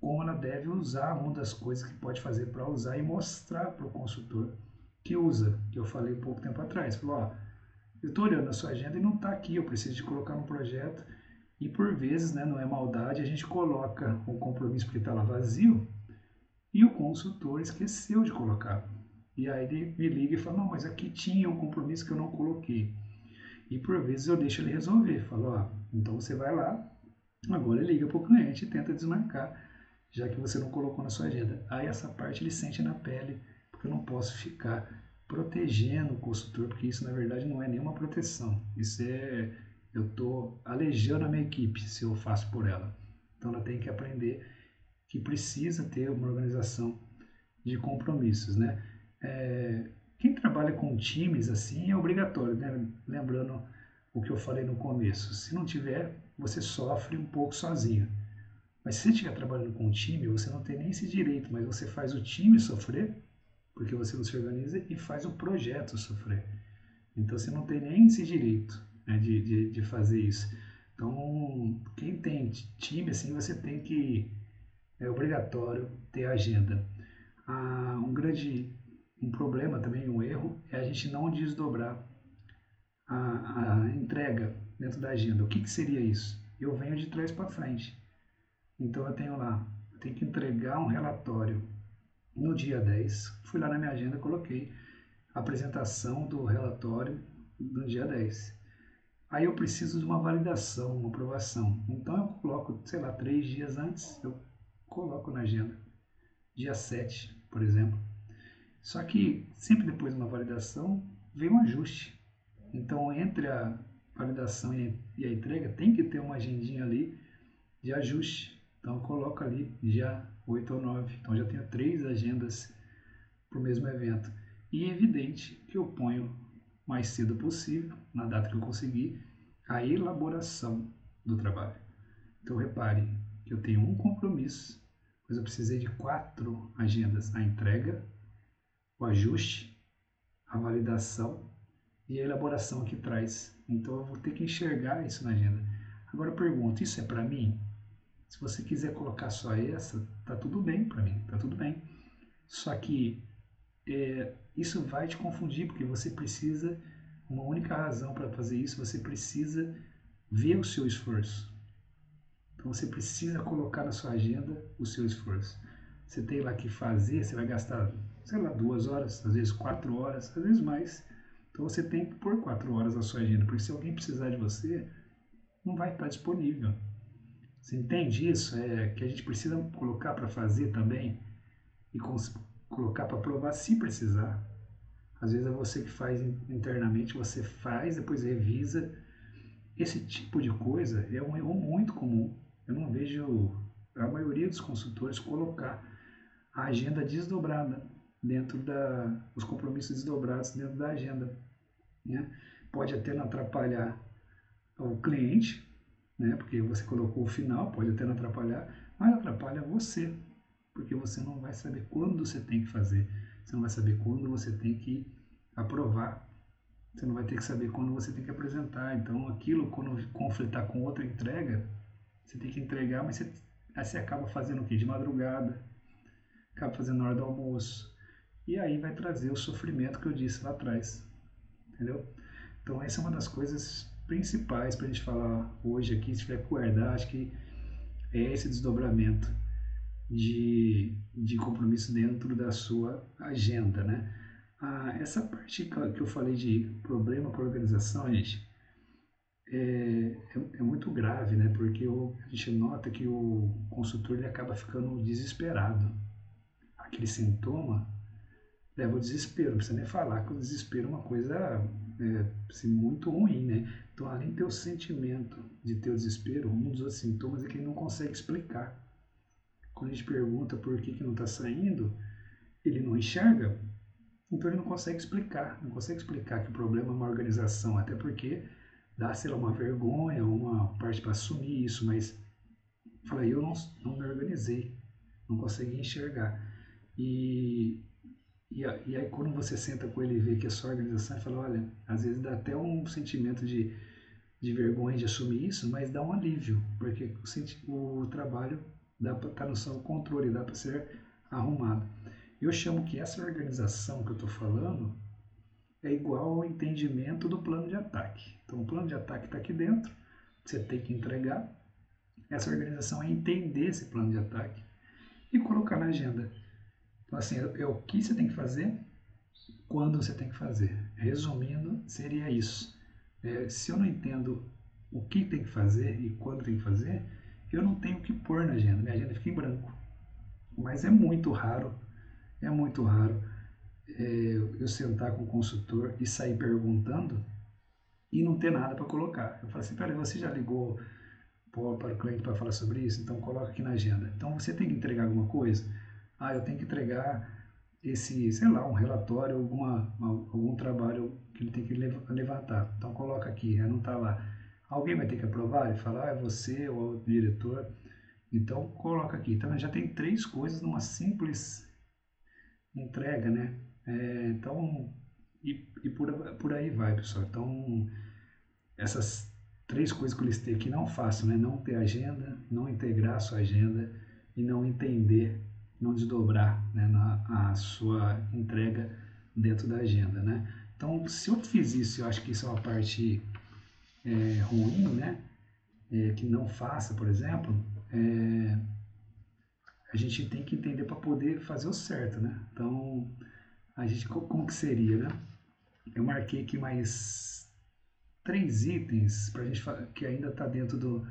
[0.01, 3.85] como ela deve usar uma das coisas que pode fazer para usar e mostrar para
[3.85, 4.57] o consultor
[5.05, 6.97] que usa, que eu falei pouco tempo atrás.
[6.97, 7.31] Falou, ó,
[8.03, 10.43] eu estou olhando a sua agenda e não está aqui, eu preciso de colocar no
[10.43, 11.05] projeto.
[11.61, 15.23] E por vezes, né, não é maldade, a gente coloca um compromisso porque está lá
[15.23, 15.87] vazio
[16.73, 18.87] e o consultor esqueceu de colocar.
[19.37, 22.17] E aí ele me liga e fala, não, mas aqui tinha um compromisso que eu
[22.17, 22.93] não coloquei.
[23.69, 25.21] E por vezes eu deixo ele resolver.
[25.21, 26.91] Falo, ó, então você vai lá,
[27.49, 29.55] agora liga para o cliente e tenta desmarcar,
[30.11, 31.65] já que você não colocou na sua agenda.
[31.69, 34.87] Aí essa parte ele sente na pele, porque eu não posso ficar
[35.27, 38.61] protegendo o consultor, porque isso na verdade não é nenhuma proteção.
[38.75, 39.51] Isso é
[39.93, 42.97] eu estou alejando a minha equipe se eu faço por ela.
[43.37, 44.45] Então ela tem que aprender
[45.11, 46.97] que precisa ter uma organização
[47.65, 48.81] de compromissos, né?
[49.21, 52.87] É, quem trabalha com times assim é obrigatório, né?
[53.05, 53.61] Lembrando
[54.13, 55.33] o que eu falei no começo.
[55.33, 58.09] Se não tiver, você sofre um pouco sozinho.
[58.85, 61.65] Mas se você estiver trabalhando com um time, você não tem nem esse direito, mas
[61.65, 63.15] você faz o time sofrer
[63.73, 66.45] porque você não se organiza e faz o projeto sofrer.
[67.17, 70.47] Então você não tem nem esse direito né, de, de, de, fazer isso.
[70.93, 74.31] Então, quem tem time assim, você tem que.
[75.01, 76.87] É obrigatório ter agenda.
[77.47, 78.79] Ah, um grande
[79.21, 82.07] um problema também, um erro, é a gente não desdobrar
[83.07, 85.43] a, a entrega dentro da agenda.
[85.43, 86.39] O que, que seria isso?
[86.59, 87.99] Eu venho de trás para frente.
[88.79, 91.67] Então eu tenho lá, eu tenho que entregar um relatório
[92.35, 94.71] no dia 10, fui lá na minha agenda, coloquei
[95.33, 97.23] a apresentação do relatório
[97.59, 98.59] no dia 10.
[99.29, 101.85] Aí eu preciso de uma validação, uma aprovação.
[101.89, 104.50] Então eu coloco, sei lá, três dias antes, eu
[104.91, 105.79] coloco na agenda.
[106.53, 107.97] Dia 7, por exemplo.
[108.81, 112.19] Só que sempre depois de uma validação vem um ajuste.
[112.73, 113.79] Então entre a
[114.13, 117.17] validação e a entrega tem que ter uma agendinha ali
[117.81, 118.61] de ajuste.
[118.79, 121.15] Então coloco ali dia 8 ou 9.
[121.15, 122.73] Então já tenho três agendas
[123.49, 124.29] para o mesmo evento.
[124.73, 126.35] E é evidente que eu ponho
[126.85, 129.23] mais cedo possível, na data que eu conseguir,
[129.69, 130.93] a elaboração
[131.25, 131.79] do trabalho.
[132.43, 133.07] Então repare
[133.45, 134.80] que eu tenho um compromisso,
[135.31, 138.05] mas eu precisei de quatro agendas: a entrega,
[138.99, 139.81] o ajuste,
[140.45, 141.49] a validação
[142.09, 143.57] e a elaboração que traz.
[143.67, 145.63] Então eu vou ter que enxergar isso na agenda.
[146.07, 147.57] Agora eu pergunto: isso é para mim?
[148.27, 151.81] Se você quiser colocar só essa, tá tudo bem para mim, tá tudo bem.
[152.45, 153.23] Só que
[153.87, 156.77] é, isso vai te confundir porque você precisa
[157.29, 159.73] uma única razão para fazer isso, você precisa
[160.29, 161.50] ver o seu esforço.
[162.61, 165.59] Então você precisa colocar na sua agenda o seu esforço.
[166.05, 167.91] Você tem lá que fazer, você vai gastar,
[168.23, 171.03] sei lá, duas horas, às vezes quatro horas, às vezes mais.
[171.49, 174.37] Então você tem que pôr quatro horas na sua agenda, porque se alguém precisar de
[174.37, 174.87] você,
[175.65, 176.71] não vai estar disponível.
[177.59, 178.55] Você entende isso?
[178.55, 181.19] É que a gente precisa colocar para fazer também
[181.91, 181.99] e
[182.69, 184.47] colocar para provar se precisar.
[185.19, 188.95] Às vezes é você que faz internamente, você faz, depois revisa.
[189.75, 192.39] Esse tipo de coisa é um erro muito comum.
[192.71, 193.53] Eu não vejo
[193.97, 195.85] a maioria dos consultores colocar
[196.53, 197.85] a agenda desdobrada
[198.23, 201.37] dentro da os compromissos desdobrados dentro da agenda,
[202.05, 202.31] né?
[202.71, 204.01] Pode até não atrapalhar
[204.79, 205.69] o cliente,
[206.17, 206.37] né?
[206.37, 210.15] Porque você colocou o final, pode até não atrapalhar, mas atrapalha você,
[210.73, 213.05] porque você não vai saber quando você tem que fazer,
[213.43, 215.13] você não vai saber quando você tem que
[215.57, 216.25] aprovar,
[216.93, 218.97] você não vai ter que saber quando você tem que apresentar.
[218.97, 221.69] Então, aquilo, quando conflitar com outra entrega,
[222.31, 223.29] você tem que entregar, mas você,
[223.75, 224.77] aí você acaba fazendo o quê?
[224.77, 225.61] De madrugada,
[226.55, 227.93] acaba fazendo na hora do almoço.
[228.47, 231.05] E aí vai trazer o sofrimento que eu disse lá atrás,
[231.73, 232.07] entendeu?
[232.63, 236.41] Então, essa é uma das coisas principais para a gente falar hoje aqui, se tiver
[236.43, 237.31] guardar, acho que
[238.13, 239.29] é esse desdobramento
[240.09, 244.13] de, de compromisso dentro da sua agenda, né?
[244.61, 248.49] Ah, essa parte que eu falei de problema com a organização, gente,
[249.51, 251.49] é, é, é, muito grave, né?
[251.49, 255.93] Porque o, a gente nota que o consultor ele acaba ficando desesperado.
[256.77, 257.87] Aquele sintoma
[258.77, 261.35] leva ao desespero, não precisa nem falar que o desespero é uma coisa
[261.99, 263.73] é, assim, muito ruim, né?
[263.93, 267.47] Então, além de ter o sentimento de ter o desespero, um dos outros sintomas é
[267.47, 268.81] que ele não consegue explicar.
[269.73, 271.93] Quando a gente pergunta por que, que não está saindo,
[272.63, 273.59] ele não enxerga,
[274.31, 277.95] então ele não consegue explicar, não consegue explicar que o problema é uma organização, até
[277.95, 278.43] porque
[279.01, 282.15] dá, sei lá, uma vergonha, uma parte para assumir isso, mas
[283.07, 284.77] falei, eu não, não me organizei,
[285.27, 286.39] não consegui enxergar.
[286.95, 287.83] E,
[288.51, 291.23] e, e, aí quando você senta com ele e vê que é só organização, ele
[291.23, 293.75] fala, olha, às vezes dá até um sentimento de,
[294.39, 297.11] de vergonha de assumir isso, mas dá um alívio, porque
[297.67, 298.63] o, o trabalho
[298.99, 301.89] dá para estar tá no seu controle, dá para ser arrumado.
[302.39, 304.95] Eu chamo que essa organização que eu estou falando
[305.83, 308.35] é igual ao entendimento do plano de ataque.
[308.45, 309.91] Então, o plano de ataque está aqui dentro,
[310.45, 311.49] você tem que entregar.
[312.29, 314.63] Essa organização é entender esse plano de ataque
[315.33, 316.31] e colocar na agenda.
[317.05, 318.77] Então, assim, é, é o que você tem que fazer,
[319.67, 320.77] quando você tem que fazer.
[320.95, 322.77] Resumindo, seria isso.
[323.23, 324.49] É, se eu não entendo
[324.91, 327.03] o que tem que fazer e quando tem que fazer,
[327.51, 328.81] eu não tenho o que pôr na agenda.
[328.81, 329.71] Minha agenda fica em branco.
[330.57, 331.73] Mas é muito raro,
[332.41, 333.21] é muito raro
[333.87, 337.23] é, eu sentar com o consultor e sair perguntando
[338.11, 339.39] e não ter nada para colocar.
[339.41, 340.79] Eu falo assim, peraí, você já ligou
[341.51, 343.01] para o cliente para falar sobre isso?
[343.01, 344.11] Então coloca aqui na agenda.
[344.15, 345.65] Então você tem que entregar alguma coisa?
[346.19, 347.27] Ah, eu tenho que entregar
[347.83, 352.73] esse, sei lá, um relatório, alguma, algum trabalho que ele tem que levantar.
[352.77, 354.23] Então coloca aqui, não está lá.
[354.69, 357.67] Alguém vai ter que aprovar e falar, ah, é você ou o diretor.
[358.31, 359.33] Então coloca aqui.
[359.33, 361.67] Então já tem três coisas numa simples
[362.75, 363.59] entrega, né?
[363.85, 364.93] É, então,
[365.43, 367.25] e, e por, por aí vai, pessoal.
[367.25, 367.89] Então,
[368.77, 369.31] essas
[369.67, 371.35] três coisas que eu listei aqui não faço, né?
[371.35, 373.91] Não ter agenda, não integrar a sua agenda
[374.35, 375.41] e não entender,
[375.79, 378.89] não desdobrar né, na, a sua entrega
[379.35, 380.47] dentro da agenda, né?
[380.75, 383.21] Então, se eu fiz isso, eu acho que isso é uma parte
[384.05, 385.21] é, ruim, né?
[385.91, 387.53] É, que não faça, por exemplo,
[387.91, 388.57] é,
[389.93, 392.39] a gente tem que entender para poder fazer o certo, né?
[392.53, 393.09] Então,
[393.81, 395.09] a gente como que seria, né?
[395.95, 397.51] Eu marquei aqui mais
[398.23, 399.63] três itens para a gente
[399.93, 401.07] que ainda está dentro do,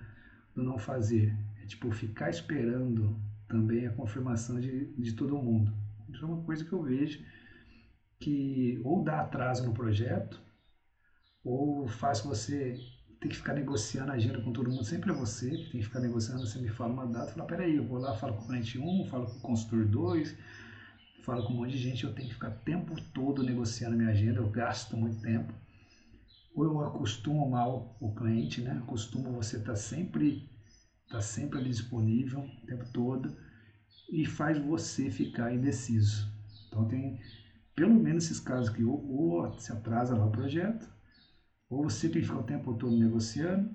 [0.55, 1.37] do não fazer.
[1.63, 5.73] É tipo ficar esperando também a confirmação de, de todo mundo.
[6.09, 7.25] Isso é uma coisa que eu vejo
[8.19, 10.41] que ou dá atraso no projeto
[11.43, 12.79] ou faz você
[13.19, 14.85] ter que ficar negociando a agenda com todo mundo.
[14.85, 16.47] Sempre é você que tem que ficar negociando.
[16.47, 19.07] Você me fala uma data, fala, peraí, eu vou lá, falo com o cliente 1,
[19.07, 20.37] falo com o consultor 2,
[21.23, 24.11] falo com um monte de gente, eu tenho que ficar o tempo todo negociando minha
[24.11, 25.53] agenda, eu gasto muito tempo.
[26.55, 28.73] Ou eu acostumo mal o cliente, né?
[28.83, 30.49] Acostumo você estar tá sempre,
[31.09, 33.37] tá sempre ali disponível o tempo todo
[34.11, 36.29] e faz você ficar indeciso.
[36.69, 37.21] Então tem
[37.75, 40.89] pelo menos esses casos que ou, ou se atrasa lá o projeto,
[41.69, 43.75] ou você tem que ficar o tempo todo negociando,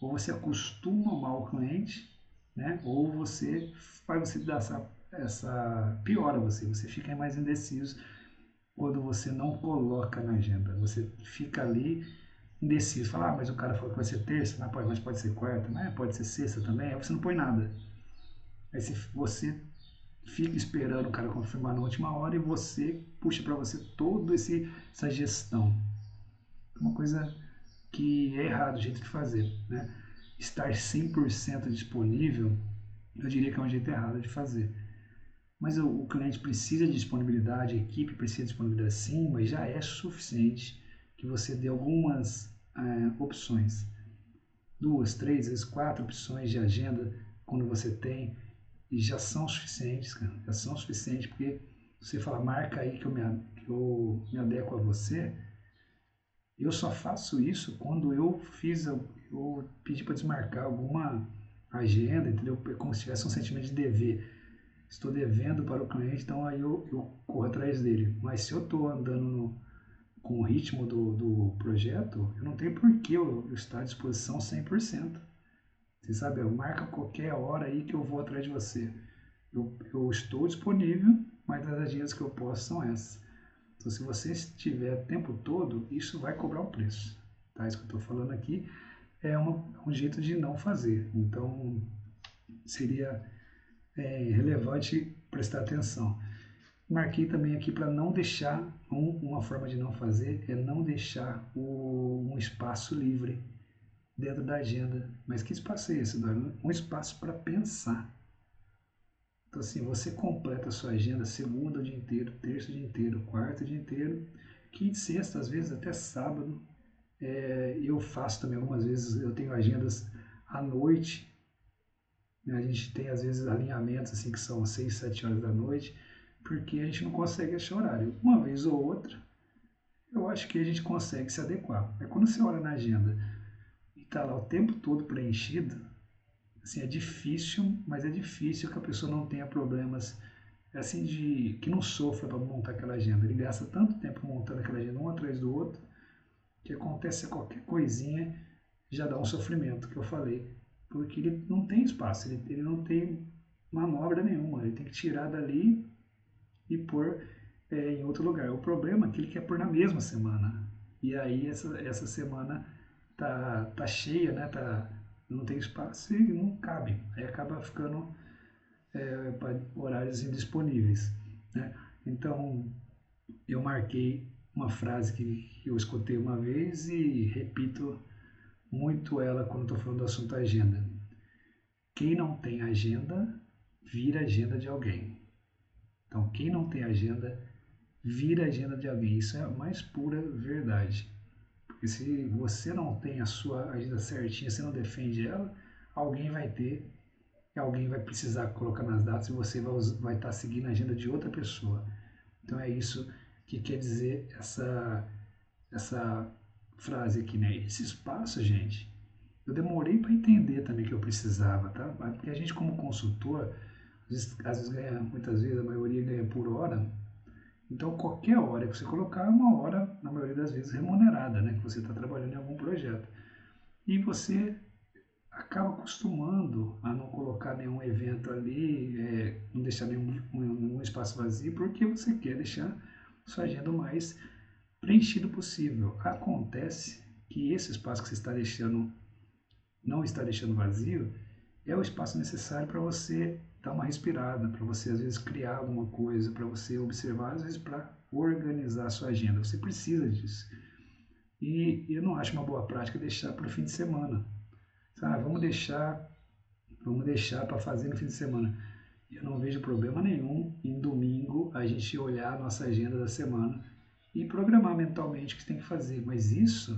[0.00, 2.08] ou você acostuma mal o cliente,
[2.54, 2.80] né?
[2.84, 3.72] Ou você
[4.06, 4.78] faz você dar essa
[5.12, 7.96] essa piora você, você fica mais indeciso
[8.76, 10.76] quando você não coloca na agenda.
[10.76, 12.02] Você fica ali
[12.62, 15.18] indeciso, fala, ah, mas o cara falou que vai ser terça, não, pode, mas pode
[15.18, 15.92] ser quarta, né?
[15.96, 17.74] pode ser sexta também, aí você não põe nada.
[18.72, 18.80] Aí
[19.14, 19.60] você
[20.24, 25.10] fica esperando o cara confirmar na última hora e você puxa para você toda essa
[25.10, 25.74] gestão.
[26.80, 27.34] Uma coisa
[27.90, 29.90] que é errado o jeito de fazer, né?
[30.38, 32.56] Estar 100% disponível,
[33.16, 34.74] eu diria que é um jeito errado de fazer.
[35.60, 39.82] Mas o, cliente precisa de disponibilidade, a equipe precisa de disponibilidade sim, mas já é
[39.82, 40.82] suficiente
[41.18, 43.86] que você dê algumas é, opções.
[44.80, 48.34] Duas, três, vezes quatro opções de agenda quando você tem
[48.90, 50.32] e já são suficientes, cara.
[50.46, 51.60] Já são suficientes porque
[52.00, 53.20] você fala, marca aí que eu me,
[53.56, 55.30] que eu me adequo a você.
[56.58, 61.28] Eu só faço isso quando eu fiz, eu, eu pedi para desmarcar alguma
[61.70, 62.56] agenda, entendeu?
[62.78, 64.39] Como se tivesse um sentimento de dever
[64.90, 68.18] estou devendo para o cliente, então aí eu, eu corro atrás dele.
[68.20, 69.60] Mas se eu estou andando no,
[70.20, 73.84] com o ritmo do, do projeto, eu não tenho por que eu, eu estar à
[73.84, 75.18] disposição 100%.
[76.02, 78.92] Você sabe, eu marca qualquer hora aí que eu vou atrás de você.
[79.52, 83.22] Eu, eu estou disponível, mas as dias que eu posso são essas.
[83.76, 87.18] Então, se você estiver o tempo todo, isso vai cobrar um preço.
[87.54, 87.66] Tá?
[87.66, 88.68] Isso que eu estou falando aqui
[89.22, 91.10] é uma, um jeito de não fazer.
[91.14, 91.80] Então,
[92.66, 93.22] seria
[93.96, 96.18] é, relevante prestar atenção.
[96.88, 98.60] Marquei também aqui para não deixar,
[98.90, 103.40] um, uma forma de não fazer é não deixar o, um espaço livre
[104.18, 105.08] dentro da agenda.
[105.26, 106.52] Mas que espaço é esse, Dória?
[106.64, 108.12] Um espaço para pensar.
[109.48, 113.20] Então, assim, você completa a sua agenda segunda o dia inteiro, terça o dia inteiro,
[113.26, 114.26] quarta o dia inteiro,
[114.72, 116.60] quinta e sexta, às vezes até sábado.
[117.20, 120.08] É, eu faço também algumas vezes, eu tenho agendas
[120.46, 121.29] à noite?
[122.48, 125.96] A gente tem às vezes alinhamentos assim que são 6, 7 horas da noite,
[126.42, 128.16] porque a gente não consegue achar horário.
[128.22, 129.20] Uma vez ou outra,
[130.12, 131.94] eu acho que a gente consegue se adequar.
[132.00, 133.16] É quando você olha na agenda,
[133.94, 135.86] está lá o tempo todo preenchido,
[136.62, 140.18] assim, é difícil, mas é difícil que a pessoa não tenha problemas
[140.74, 143.24] assim de que não sofra para montar aquela agenda.
[143.24, 145.80] Ele gasta tanto tempo montando aquela agenda um atrás do outro
[146.62, 148.38] que acontece qualquer coisinha
[148.90, 150.52] já dá um sofrimento que eu falei,
[150.90, 153.26] porque ele não tem espaço, ele, ele não tem
[153.72, 155.88] manobra nenhuma, ele tem que tirar dali
[156.68, 157.22] e pôr
[157.70, 158.50] é, em outro lugar.
[158.50, 160.68] O problema é que ele quer pôr na mesma semana.
[161.02, 162.66] E aí essa, essa semana
[163.16, 164.48] tá, tá cheia, né?
[164.48, 164.90] Tá,
[165.28, 167.00] não tem espaço e não cabe.
[167.16, 168.12] Aí acaba ficando
[168.92, 169.32] é,
[169.76, 171.12] horários indisponíveis.
[171.54, 171.72] Né?
[172.04, 172.68] Então
[173.46, 178.02] eu marquei uma frase que eu escutei uma vez e repito
[178.70, 180.84] muito ela quando estou falando do assunto agenda.
[181.94, 183.40] Quem não tem agenda,
[183.82, 185.20] vira agenda de alguém.
[186.06, 187.40] Então, quem não tem agenda,
[188.02, 189.18] vira agenda de alguém.
[189.18, 191.12] Isso é a mais pura verdade.
[191.66, 195.54] Porque se você não tem a sua agenda certinha, você não defende ela,
[195.94, 196.90] alguém vai ter,
[197.56, 201.08] alguém vai precisar colocar nas datas e você vai, vai estar seguindo a agenda de
[201.08, 201.86] outra pessoa.
[202.44, 203.12] Então, é isso
[203.46, 205.08] que quer dizer essa,
[205.70, 206.32] essa
[206.80, 207.56] frase aqui, né?
[207.58, 208.90] Esse espaço, gente,
[209.46, 211.84] eu demorei para entender também que eu precisava, tá?
[211.88, 213.54] Porque a gente como consultor,
[214.10, 216.90] às vezes, ganha, muitas vezes a maioria ganha por hora,
[217.70, 221.54] então qualquer hora que você colocar é uma hora, na maioria das vezes, remunerada, né?
[221.54, 223.08] Que você está trabalhando em algum projeto.
[223.86, 224.56] E você
[225.30, 231.54] acaba acostumando a não colocar nenhum evento ali, é, não deixar nenhum, nenhum espaço vazio,
[231.54, 232.76] porque você quer deixar
[233.24, 234.18] sua agenda mais
[234.80, 235.96] preenchido possível.
[236.00, 238.92] Acontece que esse espaço que você está deixando,
[239.84, 241.12] não está deixando vazio,
[241.66, 245.86] é o espaço necessário para você dar uma respirada, para você às vezes criar alguma
[245.86, 249.44] coisa, para você observar, às vezes para organizar a sua agenda.
[249.44, 250.46] Você precisa disso.
[251.40, 254.26] E eu não acho uma boa prática deixar para o fim de semana.
[254.94, 256.10] Sabe, vamos deixar,
[256.84, 258.58] vamos deixar para fazer no fim de semana.
[259.10, 263.64] Eu não vejo problema nenhum em domingo a gente olhar a nossa agenda da semana
[264.14, 266.02] e programar mentalmente o que tem que fazer.
[266.04, 266.76] Mas isso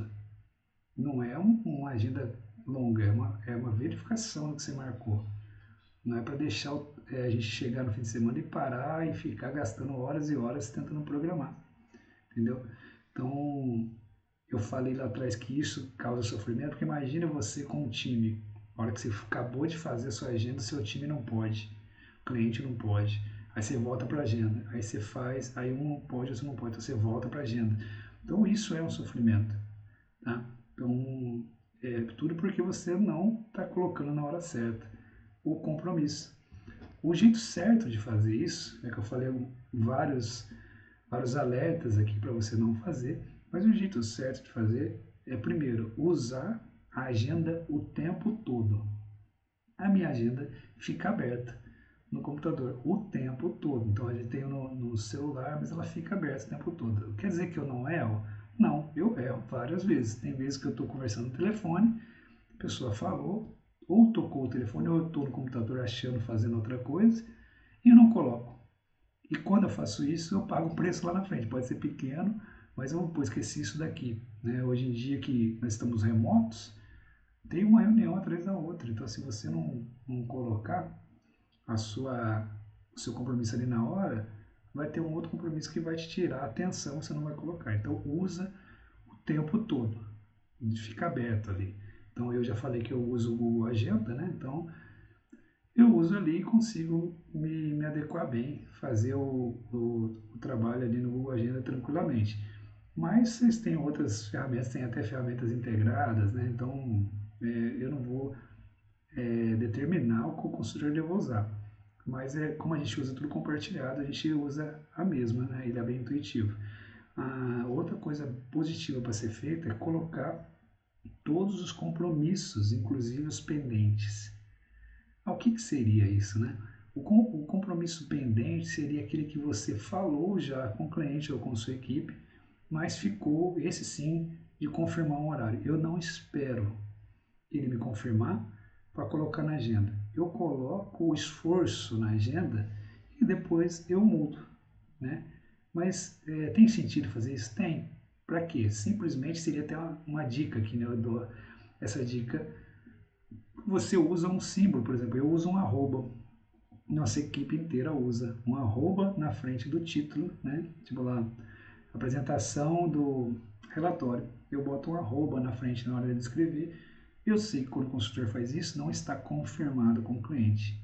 [0.96, 5.26] não é um, uma agenda longa, é uma, é uma verificação do que você marcou.
[6.04, 6.72] Não é para deixar
[7.08, 10.36] é, a gente chegar no fim de semana e parar e ficar gastando horas e
[10.36, 11.56] horas tentando programar.
[12.30, 12.66] Entendeu?
[13.10, 13.90] Então,
[14.48, 18.42] eu falei lá atrás que isso causa sofrimento, porque imagina você com um time.
[18.76, 21.70] A hora que você acabou de fazer a sua agenda, seu time não pode,
[22.22, 23.20] o cliente não pode
[23.54, 24.66] Aí você volta para a agenda.
[24.70, 26.72] Aí você faz, aí um pode, outro não pode.
[26.72, 27.76] Então você volta para a agenda.
[28.24, 29.54] Então isso é um sofrimento.
[30.22, 30.44] Tá?
[30.72, 31.46] Então,
[31.82, 34.86] é tudo porque você não está colocando na hora certa
[35.44, 36.40] o compromisso.
[37.02, 39.28] O jeito certo de fazer isso, é que eu falei
[39.72, 40.48] vários,
[41.10, 45.92] vários alertas aqui para você não fazer, mas o jeito certo de fazer é, primeiro,
[45.96, 48.86] usar a agenda o tempo todo.
[49.76, 50.48] A minha agenda
[50.78, 51.60] fica aberta
[52.12, 53.88] no computador o tempo todo.
[53.88, 57.14] Então a gente tem no, no celular, mas ela fica aberta o tempo todo.
[57.14, 58.22] Quer dizer que eu não erro?
[58.58, 60.20] Não, eu erro várias vezes.
[60.20, 62.00] Tem vezes que eu estou conversando no telefone,
[62.54, 63.58] a pessoa falou,
[63.88, 67.24] ou tocou o telefone, ou eu estou no computador achando, fazendo outra coisa,
[67.84, 68.60] e eu não coloco.
[69.30, 71.46] E quando eu faço isso, eu pago o preço lá na frente.
[71.46, 72.38] Pode ser pequeno,
[72.76, 74.22] mas eu vou esqueci isso daqui.
[74.44, 74.62] Né?
[74.62, 76.78] Hoje em dia que nós estamos remotos,
[77.48, 78.90] tem uma reunião atrás da outra.
[78.90, 81.01] Então, se você não, não colocar,
[81.66, 82.48] a sua,
[82.94, 84.28] o seu compromisso ali na hora,
[84.74, 87.74] vai ter um outro compromisso que vai te tirar a atenção, você não vai colocar.
[87.74, 88.52] Então usa
[89.06, 89.98] o tempo todo,
[90.76, 91.76] fica aberto ali.
[92.12, 94.32] Então eu já falei que eu uso o Google Agenda, né?
[94.36, 94.68] Então
[95.74, 100.98] eu uso ali e consigo me, me adequar bem, fazer o, o, o, trabalho ali
[100.98, 102.38] no Google Agenda tranquilamente.
[102.94, 106.50] Mas vocês têm outras ferramentas, tem até ferramentas integradas, né?
[106.52, 107.10] Então
[107.40, 107.46] é,
[107.80, 108.34] eu não vou
[109.16, 111.50] é, determinar o o consultor deve usar.
[112.06, 115.68] Mas é, como a gente usa tudo compartilhado, a gente usa a mesma, né?
[115.68, 116.56] ele é bem intuitivo.
[117.16, 120.50] A outra coisa positiva para ser feita é colocar
[121.22, 124.32] todos os compromissos, inclusive os pendentes.
[125.24, 126.40] O que, que seria isso?
[126.40, 126.56] Né?
[126.94, 131.54] O, o compromisso pendente seria aquele que você falou já com o cliente ou com
[131.54, 132.16] sua equipe,
[132.68, 135.60] mas ficou, esse sim, de confirmar um horário.
[135.64, 136.76] Eu não espero
[137.50, 138.44] ele me confirmar
[138.94, 139.92] para colocar na agenda.
[140.14, 142.68] Eu coloco o esforço na agenda
[143.20, 144.38] e depois eu mudo,
[145.00, 145.24] né?
[145.72, 147.54] Mas é, tem sentido fazer isso?
[147.54, 147.90] Tem.
[148.26, 148.70] Para quê?
[148.70, 150.84] Simplesmente seria até uma, uma dica aqui, né?
[150.84, 151.26] Eu dou
[151.80, 152.46] essa dica.
[153.66, 156.10] Você usa um símbolo, por exemplo, eu uso um arroba.
[156.88, 160.68] Nossa equipe inteira usa um arroba na frente do título, né?
[160.84, 161.26] Tipo lá,
[161.94, 163.40] apresentação do
[163.70, 164.28] relatório.
[164.50, 166.76] Eu boto um arroba na frente na hora de escrever
[167.24, 170.82] Eu sei que quando o consultor faz isso, não está confirmado com o cliente.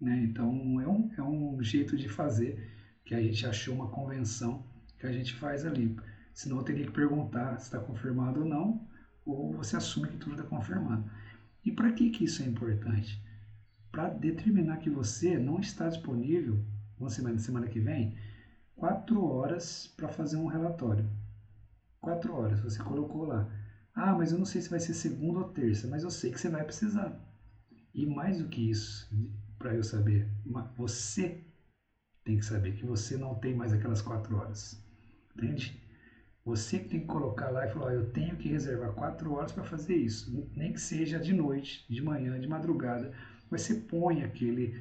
[0.00, 0.24] Né?
[0.24, 2.70] Então, é um, é um jeito de fazer
[3.04, 4.64] que a gente achou uma convenção
[4.98, 5.96] que a gente faz ali.
[6.32, 8.86] Senão eu teria que perguntar se está confirmado ou não,
[9.24, 11.10] ou você assume que tudo está confirmado.
[11.64, 13.22] E para que, que isso é importante?
[13.90, 16.64] Para determinar que você não está disponível,
[16.98, 18.16] uma semana, semana que vem,
[18.74, 21.08] quatro horas para fazer um relatório.
[22.00, 23.50] Quatro horas, você colocou lá.
[23.96, 26.38] Ah, mas eu não sei se vai ser segunda ou terça, mas eu sei que
[26.38, 27.18] você vai precisar.
[27.94, 29.08] E mais do que isso,
[29.58, 30.28] para eu saber,
[30.76, 31.44] você
[32.24, 34.78] tem que saber que você não tem mais aquelas quatro horas.
[35.36, 35.80] Entende?
[36.44, 39.64] Você que tem que colocar lá e falar, eu tenho que reservar quatro horas para
[39.64, 40.30] fazer isso.
[40.56, 43.12] Nem que seja de noite, de manhã, de madrugada.
[43.50, 44.74] Mas você põe aquele,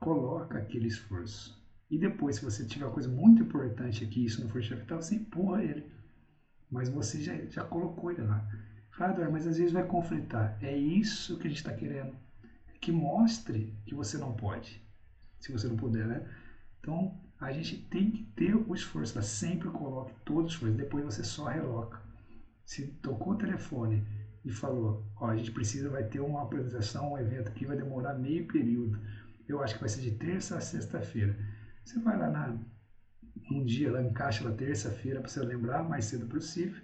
[0.00, 1.56] coloca aquele esforço.
[1.90, 5.16] E depois, se você tiver uma coisa muito importante aqui, isso não for te você
[5.16, 5.84] empurra ele.
[6.70, 8.46] Mas você já, já colocou ele lá.
[8.90, 10.58] Fala, mas às vezes vai conflitar.
[10.62, 12.16] É isso que a gente está querendo.
[12.80, 14.82] Que mostre que você não pode.
[15.38, 16.26] Se você não puder, né?
[16.80, 19.14] Então, a gente tem que ter o esforço.
[19.14, 19.22] Tá?
[19.22, 20.74] Sempre coloque todo o esforço.
[20.74, 22.00] Depois você só reloca.
[22.64, 24.06] Se tocou o telefone
[24.44, 28.14] e falou, ó, a gente precisa, vai ter uma apresentação, um evento que vai demorar
[28.14, 28.98] meio período.
[29.46, 31.36] Eu acho que vai ser de terça a sexta-feira.
[31.84, 32.58] Você vai lá na,
[33.50, 36.82] um dia, lá encaixa lá terça-feira para você lembrar mais cedo possível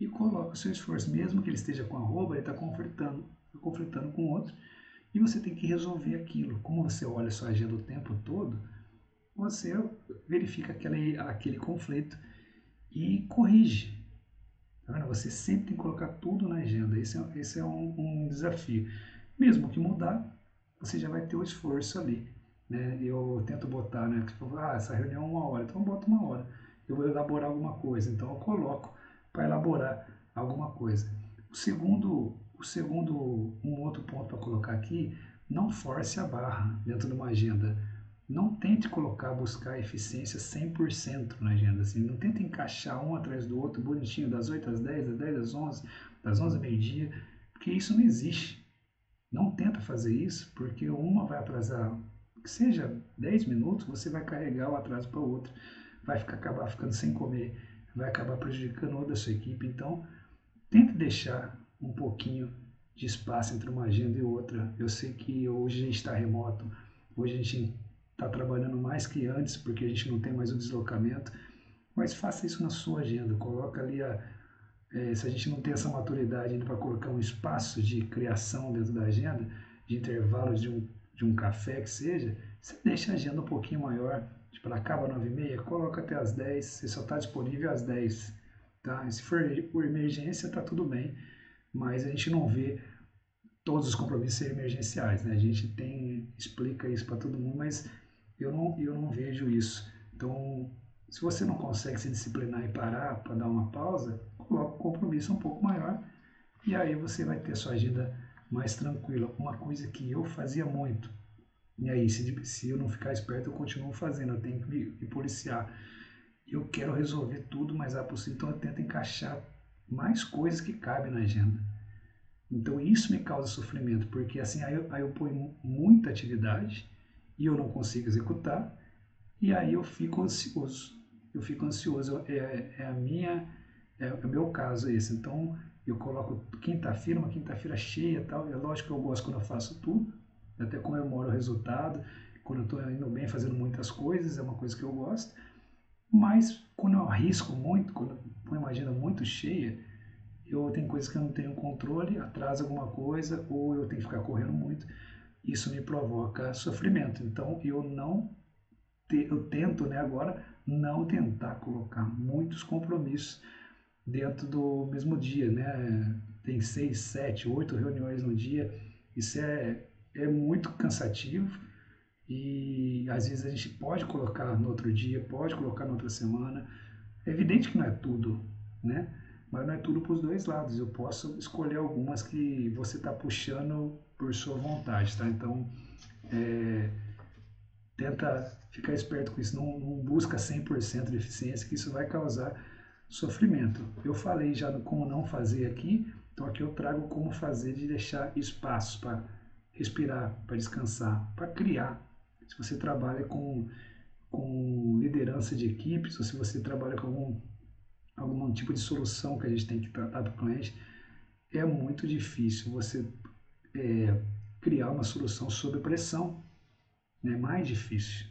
[0.00, 1.10] e coloca o seu esforço.
[1.10, 4.54] Mesmo que ele esteja com arroba, ele está conflitando, tá conflitando com outro
[5.14, 6.60] e você tem que resolver aquilo.
[6.60, 8.60] Como você olha sua agenda o tempo todo,
[9.34, 9.72] você
[10.28, 12.18] verifica aquele, aquele conflito
[12.90, 14.04] e corrige.
[14.86, 16.98] Tá você sempre tem que colocar tudo na agenda.
[16.98, 18.90] Esse é, esse é um, um desafio.
[19.38, 20.36] Mesmo que mudar,
[20.78, 22.33] você já vai ter o esforço ali.
[22.68, 22.98] Né?
[23.02, 24.24] Eu tento botar, né?
[24.26, 26.46] Tipo, ah, essa reunião é uma hora, então eu boto uma hora.
[26.88, 28.94] Eu vou elaborar alguma coisa, então eu coloco
[29.32, 31.10] para elaborar alguma coisa.
[31.50, 35.16] O segundo, o segundo, um outro ponto para colocar aqui,
[35.48, 37.76] não force a barra dentro de uma agenda.
[38.28, 41.82] Não tente colocar, buscar eficiência 100% na agenda.
[41.82, 42.00] Assim.
[42.00, 45.54] Não tente encaixar um atrás do outro, bonitinho, das 8 às 10, das 10 às
[45.54, 45.88] 11,
[46.22, 47.12] das 11 ao meio-dia,
[47.52, 48.64] porque isso não existe.
[49.30, 51.98] Não tenta fazer isso, porque uma vai atrasar
[52.44, 55.50] que seja 10 minutos, você vai carregar o atraso para outro,
[56.04, 57.56] vai ficar, acabar ficando sem comer,
[57.96, 59.66] vai acabar prejudicando outra sua equipe.
[59.66, 60.06] Então,
[60.68, 62.54] tente deixar um pouquinho
[62.94, 64.74] de espaço entre uma agenda e outra.
[64.78, 66.70] Eu sei que hoje a gente está remoto,
[67.16, 67.74] hoje a gente
[68.12, 71.32] está trabalhando mais que antes, porque a gente não tem mais o deslocamento,
[71.96, 74.22] mas faça isso na sua agenda, coloca ali a,
[74.92, 78.70] é, se a gente não tem essa maturidade ainda para colocar um espaço de criação
[78.70, 79.48] dentro da agenda,
[79.88, 83.82] de intervalo de um de um café que seja, você deixa a agenda um pouquinho
[83.82, 87.82] maior, tipo, ela acaba às 9h30, coloca até às 10 você só está disponível às
[87.82, 88.34] 10
[88.84, 89.10] tá?
[89.10, 89.42] Se for
[89.72, 91.16] por emergência, tá tudo bem,
[91.72, 92.80] mas a gente não vê
[93.64, 95.32] todos os compromissos emergenciais, né?
[95.32, 97.88] A gente tem, explica isso para todo mundo, mas
[98.38, 99.90] eu não, eu não vejo isso.
[100.14, 100.70] Então,
[101.08, 105.32] se você não consegue se disciplinar e parar para dar uma pausa, coloca o compromisso
[105.32, 106.04] um pouco maior
[106.66, 108.14] e aí você vai ter sua agenda
[108.54, 109.34] mais tranquila.
[109.38, 111.10] Uma coisa que eu fazia muito.
[111.76, 114.84] E aí, se, se eu não ficar esperto, eu continuo fazendo, eu tenho que me,
[114.84, 115.70] me policiar.
[116.46, 119.42] Eu quero resolver tudo o mais rápido possível, então eu tento encaixar
[119.88, 121.60] mais coisas que cabem na agenda.
[122.50, 126.88] Então isso me causa sofrimento, porque assim aí eu, aí eu ponho muita atividade
[127.36, 128.78] e eu não consigo executar,
[129.40, 130.94] e aí eu fico ansioso.
[131.34, 133.48] Eu fico ansioso, é, é a minha,
[133.98, 135.12] é, é o meu caso esse.
[135.12, 138.48] Então eu coloco quinta-feira, uma quinta-feira cheia tal.
[138.48, 140.12] É lógico que eu gosto quando eu faço tudo,
[140.58, 142.02] até comemoro o resultado,
[142.42, 145.34] quando eu estou indo bem fazendo muitas coisas, é uma coisa que eu gosto.
[146.12, 149.78] Mas quando eu arrisco muito, quando eu uma agenda muito cheia,
[150.46, 154.06] eu tenho coisas que eu não tenho controle, atrasa alguma coisa, ou eu tenho que
[154.06, 154.86] ficar correndo muito.
[155.42, 157.22] Isso me provoca sofrimento.
[157.24, 158.34] Então eu não
[159.10, 163.40] eu tento, né, agora não tentar colocar muitos compromissos
[164.06, 166.20] dentro do mesmo dia, né?
[166.42, 168.72] Tem seis, sete, oito reuniões no dia.
[169.16, 169.82] Isso é,
[170.14, 171.58] é muito cansativo
[172.28, 176.66] e às vezes a gente pode colocar no outro dia, pode colocar na outra semana.
[177.24, 178.44] É evidente que não é tudo,
[178.82, 179.08] né?
[179.50, 180.78] Mas não é tudo para os dois lados.
[180.78, 185.26] Eu posso escolher algumas que você está puxando por sua vontade, tá?
[185.28, 185.70] Então,
[186.30, 186.90] é,
[187.96, 189.56] tenta ficar esperto com isso.
[189.56, 192.54] Não, não busca 100% de eficiência, que isso vai causar
[193.14, 193.86] sofrimento.
[194.04, 197.86] Eu falei já no como não fazer aqui, então aqui eu trago como fazer de
[197.86, 199.24] deixar espaço para
[199.70, 202.00] respirar, para descansar, para criar.
[202.48, 203.68] Se você trabalha com,
[204.30, 207.40] com liderança de equipes, ou se você trabalha com algum,
[208.16, 210.74] algum tipo de solução que a gente tem que tratar para o cliente,
[211.52, 213.06] é muito difícil você
[213.74, 214.20] é,
[214.60, 216.44] criar uma solução sob pressão.
[217.22, 217.36] É né?
[217.36, 218.26] mais difícil.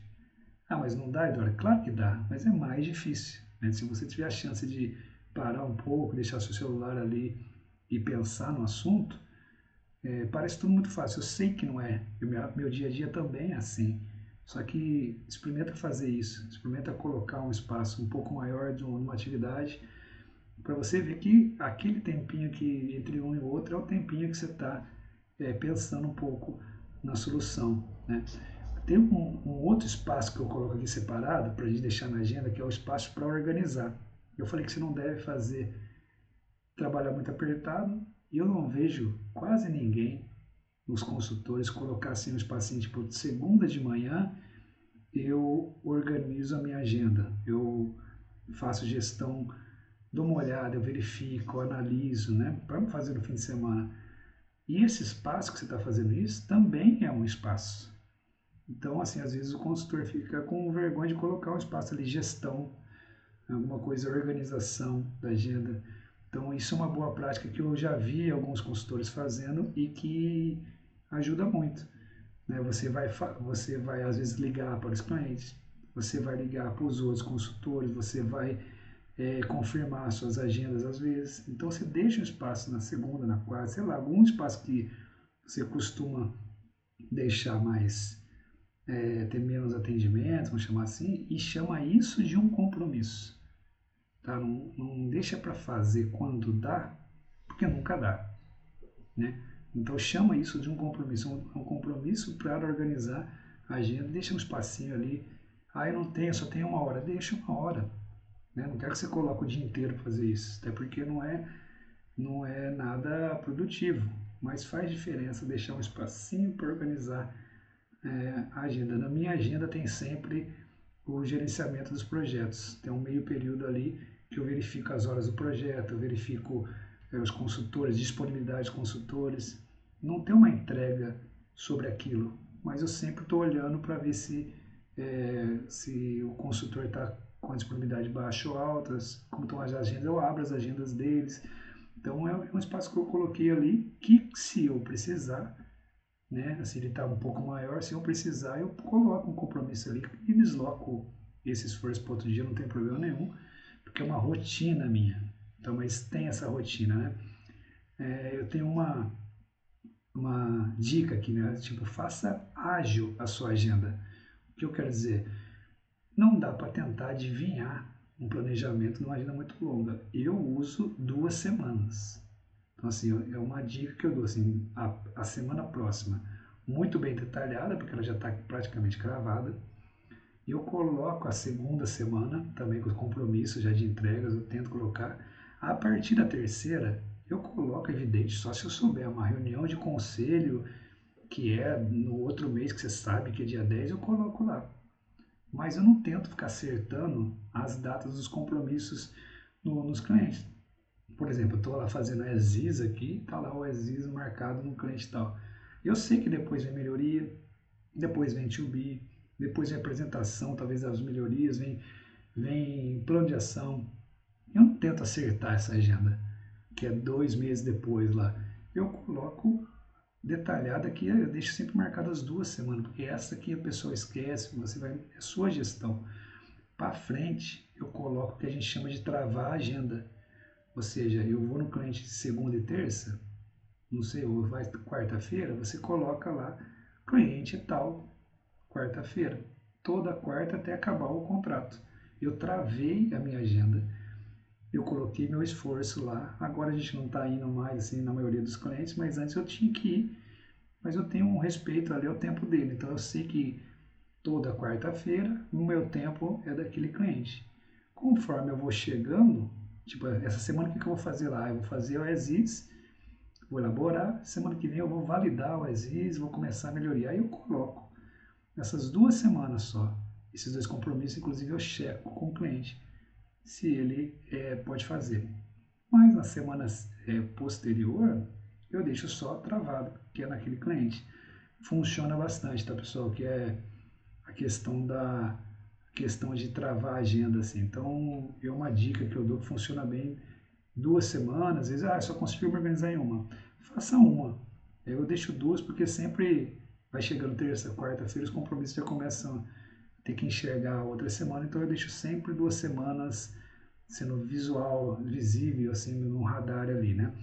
[0.68, 1.56] Ah, mas não dá, Eduardo?
[1.56, 3.43] Claro que dá, mas é mais difícil.
[3.64, 3.72] Né?
[3.72, 4.96] Se você tiver a chance de
[5.34, 7.36] parar um pouco, deixar seu celular ali
[7.90, 9.18] e pensar no assunto,
[10.04, 11.20] é, parece tudo muito fácil.
[11.20, 12.06] Eu sei que não é.
[12.22, 14.06] Meu, meu dia a dia também é assim.
[14.46, 16.46] Só que experimenta fazer isso.
[16.50, 19.82] Experimenta colocar um espaço um pouco maior de uma atividade
[20.62, 24.38] para você ver que aquele tempinho que entre um e outro é o tempinho que
[24.38, 24.86] você está
[25.40, 26.60] é, pensando um pouco
[27.02, 27.84] na solução.
[28.08, 28.24] Né?
[28.86, 32.18] Tem um, um, outro espaço que eu coloco aqui separado para a gente deixar na
[32.18, 33.98] agenda, que é o espaço para organizar.
[34.38, 35.74] Eu falei que você não deve fazer
[36.76, 40.30] trabalhar muito apertado e eu não vejo quase ninguém
[40.88, 44.36] nos consultores colocar assim um espacinho tipo de segunda de manhã
[45.14, 47.96] eu organizo a minha agenda, eu
[48.56, 49.48] faço gestão,
[50.12, 53.96] dou uma olhada, eu verifico, analiso, né, para fazer no fim de semana.
[54.68, 57.93] E esse espaço que você está fazendo isso também é um espaço.
[58.68, 62.74] Então, assim, às vezes o consultor fica com vergonha de colocar um espaço ali, gestão,
[63.50, 65.84] alguma coisa, organização da agenda.
[66.30, 70.66] Então, isso é uma boa prática que eu já vi alguns consultores fazendo e que
[71.12, 71.86] ajuda muito.
[72.48, 72.62] Né?
[72.62, 73.08] Você, vai,
[73.42, 75.56] você vai, às vezes, ligar para os clientes,
[75.94, 78.60] você vai ligar para os outros consultores, você vai
[79.18, 81.48] é, confirmar suas agendas às vezes.
[81.48, 84.90] Então, você deixa um espaço na segunda, na quarta, sei lá, algum espaço que
[85.46, 86.34] você costuma
[87.12, 88.23] deixar mais
[88.88, 93.42] é, ter menos atendimentos, vamos chamar assim, e chama isso de um compromisso.
[94.24, 94.40] Tá?
[94.40, 96.98] Não, não deixa para fazer quando dá,
[97.48, 98.30] porque nunca dá.
[99.16, 99.42] Né?
[99.76, 103.32] Então chama isso de um compromisso, um, um compromisso para organizar
[103.68, 105.28] a agenda, deixa um espacinho ali.
[105.74, 107.02] Ah, eu não tenho, só tenho uma hora.
[107.02, 107.90] Deixa uma hora.
[108.56, 108.68] Né?
[108.68, 111.48] Não quero que você coloque o dia inteiro para fazer isso, até porque não é,
[112.18, 114.08] não é nada produtivo,
[114.42, 117.34] mas faz diferença deixar um espacinho para organizar
[118.06, 118.98] é, agenda.
[118.98, 120.52] Na minha agenda tem sempre
[121.06, 122.76] o gerenciamento dos projetos.
[122.82, 124.00] Tem um meio período ali
[124.30, 126.68] que eu verifico as horas do projeto, eu verifico
[127.12, 129.62] é, os consultores, disponibilidade de consultores.
[130.02, 131.16] Não tem uma entrega
[131.56, 134.54] sobre aquilo, mas eu sempre estou olhando para ver se,
[134.98, 138.98] é, se o consultor está com a disponibilidade baixa ou alta,
[139.30, 141.44] como estão as agendas, eu abro as agendas deles.
[141.98, 145.56] Então é um espaço que eu coloquei ali que se eu precisar,
[146.34, 146.58] né?
[146.60, 150.34] Assim, ele está um pouco maior, se eu precisar, eu coloco um compromisso ali e
[150.34, 151.14] desloco
[151.46, 153.34] esse esforço para outro dia, não tem problema nenhum,
[153.84, 155.24] porque é uma rotina minha.
[155.60, 157.16] Então, mas tem essa rotina, né?
[158.00, 159.12] É, eu tenho uma,
[160.14, 161.54] uma dica aqui, né?
[161.56, 164.00] Tipo, faça ágil a sua agenda.
[164.50, 165.30] O que eu quero dizer?
[166.18, 170.02] Não dá para tentar adivinhar um planejamento numa agenda muito longa.
[170.14, 172.23] Eu uso duas semanas.
[172.84, 176.22] Então, assim, é uma dica que eu dou, assim, a, a semana próxima,
[176.68, 179.58] muito bem detalhada, porque ela já está praticamente gravada.
[180.46, 185.18] E eu coloco a segunda semana, também com compromisso já de entregas, eu tento colocar.
[185.62, 190.66] A partir da terceira, eu coloco, evidente, só se eu souber uma reunião de conselho,
[191.30, 194.70] que é no outro mês, que você sabe que é dia 10, eu coloco lá.
[195.50, 199.14] Mas eu não tento ficar acertando as datas dos compromissos
[199.64, 200.53] no, nos clientes.
[201.18, 205.10] Por exemplo, eu estou lá fazendo ESIS aqui, está lá o ESIS marcado no cliente
[205.12, 205.38] tal.
[205.84, 207.32] Eu sei que depois vem melhoria,
[207.96, 209.02] depois vem 2B,
[209.38, 211.82] depois vem apresentação, talvez das melhorias, vem,
[212.36, 213.92] vem plano de ação.
[214.54, 216.20] Eu não tento acertar essa agenda,
[216.76, 218.36] que é dois meses depois lá.
[218.74, 219.68] Eu coloco
[220.24, 224.56] detalhada aqui, eu deixo sempre marcado as duas semanas, porque essa aqui a pessoa esquece,
[224.56, 226.06] você vai, é sua gestão.
[226.78, 230.10] Para frente, eu coloco o que a gente chama de travar a agenda.
[230.76, 233.20] Ou seja, eu vou no cliente segunda e terça,
[233.92, 236.58] não sei, ou vai quarta-feira, você coloca lá
[237.08, 238.12] cliente tal,
[238.70, 239.46] quarta-feira.
[239.84, 241.80] Toda quarta até acabar o contrato.
[242.22, 243.84] Eu travei a minha agenda,
[244.72, 246.36] eu coloquei meu esforço lá.
[246.40, 249.46] Agora a gente não está indo mais assim na maioria dos clientes, mas antes eu
[249.46, 250.18] tinha que ir.
[250.82, 252.74] Mas eu tenho um respeito ali ao tempo dele.
[252.74, 253.62] Então eu sei que
[254.24, 257.46] toda quarta-feira o meu tempo é daquele cliente.
[257.94, 259.52] Conforme eu vou chegando,
[259.86, 261.50] Tipo, essa semana o que, eu vou fazer lá?
[261.50, 262.70] Eu vou fazer o ESIS,
[263.50, 267.12] vou elaborar, semana que vem eu vou validar o ESIS, vou começar a melhorar.
[267.12, 267.92] Aí eu coloco
[268.58, 269.98] essas duas semanas só,
[270.34, 272.82] esses dois compromissos, inclusive eu checo com o cliente
[273.44, 275.30] se ele é, pode fazer.
[275.92, 276.66] Mas na semana
[277.08, 278.26] é, posterior,
[278.72, 281.06] eu deixo só travado, que é naquele cliente.
[281.64, 283.12] Funciona bastante, tá pessoal?
[283.12, 283.62] Que é
[284.26, 285.38] a questão da
[285.94, 287.62] questão de travar a agenda assim.
[287.62, 290.18] Então, é uma dica que eu dou que funciona bem
[290.76, 293.28] duas semanas, às vezes, ah, só consigo me organizar em uma.
[293.60, 294.42] Faça uma.
[294.86, 300.14] Eu deixo duas porque sempre vai chegando terça, quarta-feira, os compromissos já começam a ter
[300.14, 303.34] que enxergar a outra semana, então eu deixo sempre duas semanas
[303.88, 307.14] sendo visual, visível, assim, no radar ali, né?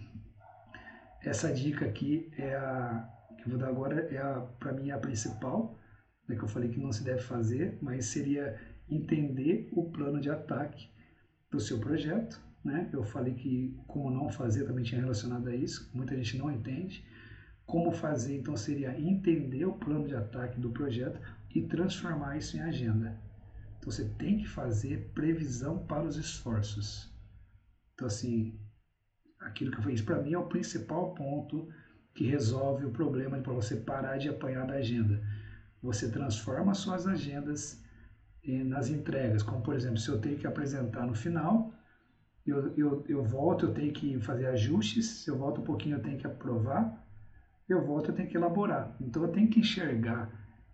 [1.23, 4.99] Essa dica aqui é a que eu vou dar agora é para mim é a
[4.99, 5.79] principal,
[6.31, 8.57] né, que eu falei que não se deve fazer, mas seria
[8.89, 10.89] entender o plano de ataque
[11.51, 12.89] do seu projeto, né?
[12.93, 17.05] Eu falei que como não fazer também tinha relacionado a isso, muita gente não entende.
[17.66, 21.20] Como fazer, então, seria entender o plano de ataque do projeto
[21.55, 23.16] e transformar isso em agenda.
[23.78, 27.12] Então, você tem que fazer previsão para os esforços.
[27.95, 28.59] Então, assim,
[29.39, 31.68] aquilo que eu fiz para mim é o principal ponto
[32.14, 35.22] que resolve o problema para você parar de apanhar da agenda.
[35.83, 37.83] Você transforma suas agendas
[38.45, 41.72] eh, nas entregas, como por exemplo, se eu tenho que apresentar no final,
[42.47, 46.03] eu, eu, eu volto, eu tenho que fazer ajustes, se eu volto um pouquinho, eu
[46.03, 47.07] tenho que aprovar,
[47.68, 48.95] eu volto, eu tenho que elaborar.
[49.01, 50.28] Então, eu tenho que enxergar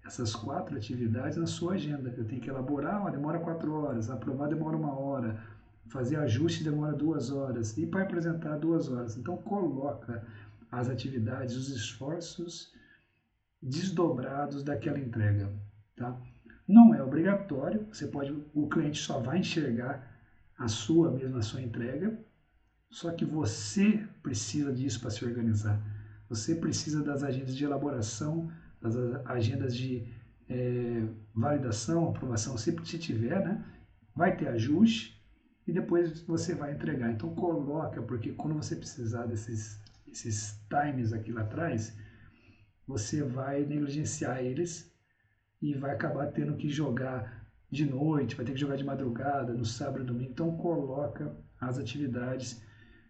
[0.05, 2.15] essas quatro atividades na sua agenda.
[2.17, 5.43] Eu tenho que elaborar, ó, demora quatro horas, aprovar demora uma hora,
[5.89, 9.17] fazer ajuste demora duas horas e para apresentar duas horas.
[9.17, 10.25] Então, coloca
[10.71, 12.73] as atividades, os esforços
[13.63, 15.53] desdobrados daquela entrega,
[15.97, 16.21] tá?
[16.67, 20.17] Não é obrigatório, você pode, o cliente só vai enxergar
[20.59, 22.19] a sua mesma sua entrega,
[22.91, 25.81] só que você precisa disso para se organizar.
[26.29, 28.51] Você precisa das agendas de elaboração,
[28.81, 28.97] das
[29.27, 30.13] agendas de
[30.49, 33.65] é, validação, aprovação, se, se tiver, né?
[34.15, 35.17] Vai ter ajuste
[35.67, 37.13] e depois você vai entregar.
[37.13, 41.95] Então coloca, porque quando você precisar desses esses times aqui lá atrás,
[42.87, 44.93] você vai negligenciar eles
[45.61, 49.65] e vai acabar tendo que jogar de noite, vai ter que jogar de madrugada, no
[49.65, 50.31] sábado e domingo.
[50.31, 52.63] Então coloca as atividades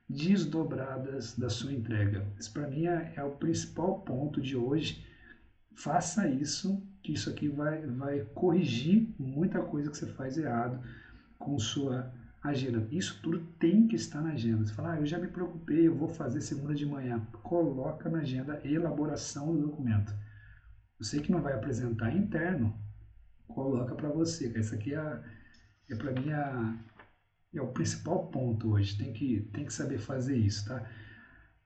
[0.08, 2.26] desdobradas da sua entrega.
[2.38, 5.04] Isso para mim é, é, o principal ponto de hoje.
[5.74, 10.80] Faça isso, que isso aqui vai, vai corrigir muita coisa que você faz errado
[11.38, 12.10] com sua
[12.50, 12.86] agenda.
[12.90, 14.64] Isso tudo tem que estar na agenda.
[14.64, 17.26] Você fala, ah, eu já me preocupei, eu vou fazer segunda de manhã.
[17.42, 20.14] Coloca na agenda elaboração do documento.
[20.98, 22.74] Eu sei que não vai apresentar interno,
[23.48, 24.48] coloca para você.
[24.58, 25.22] Isso aqui é,
[25.90, 26.78] é para mim a,
[27.54, 28.96] é o principal ponto hoje.
[28.96, 30.88] Tem que, tem que saber fazer isso, tá?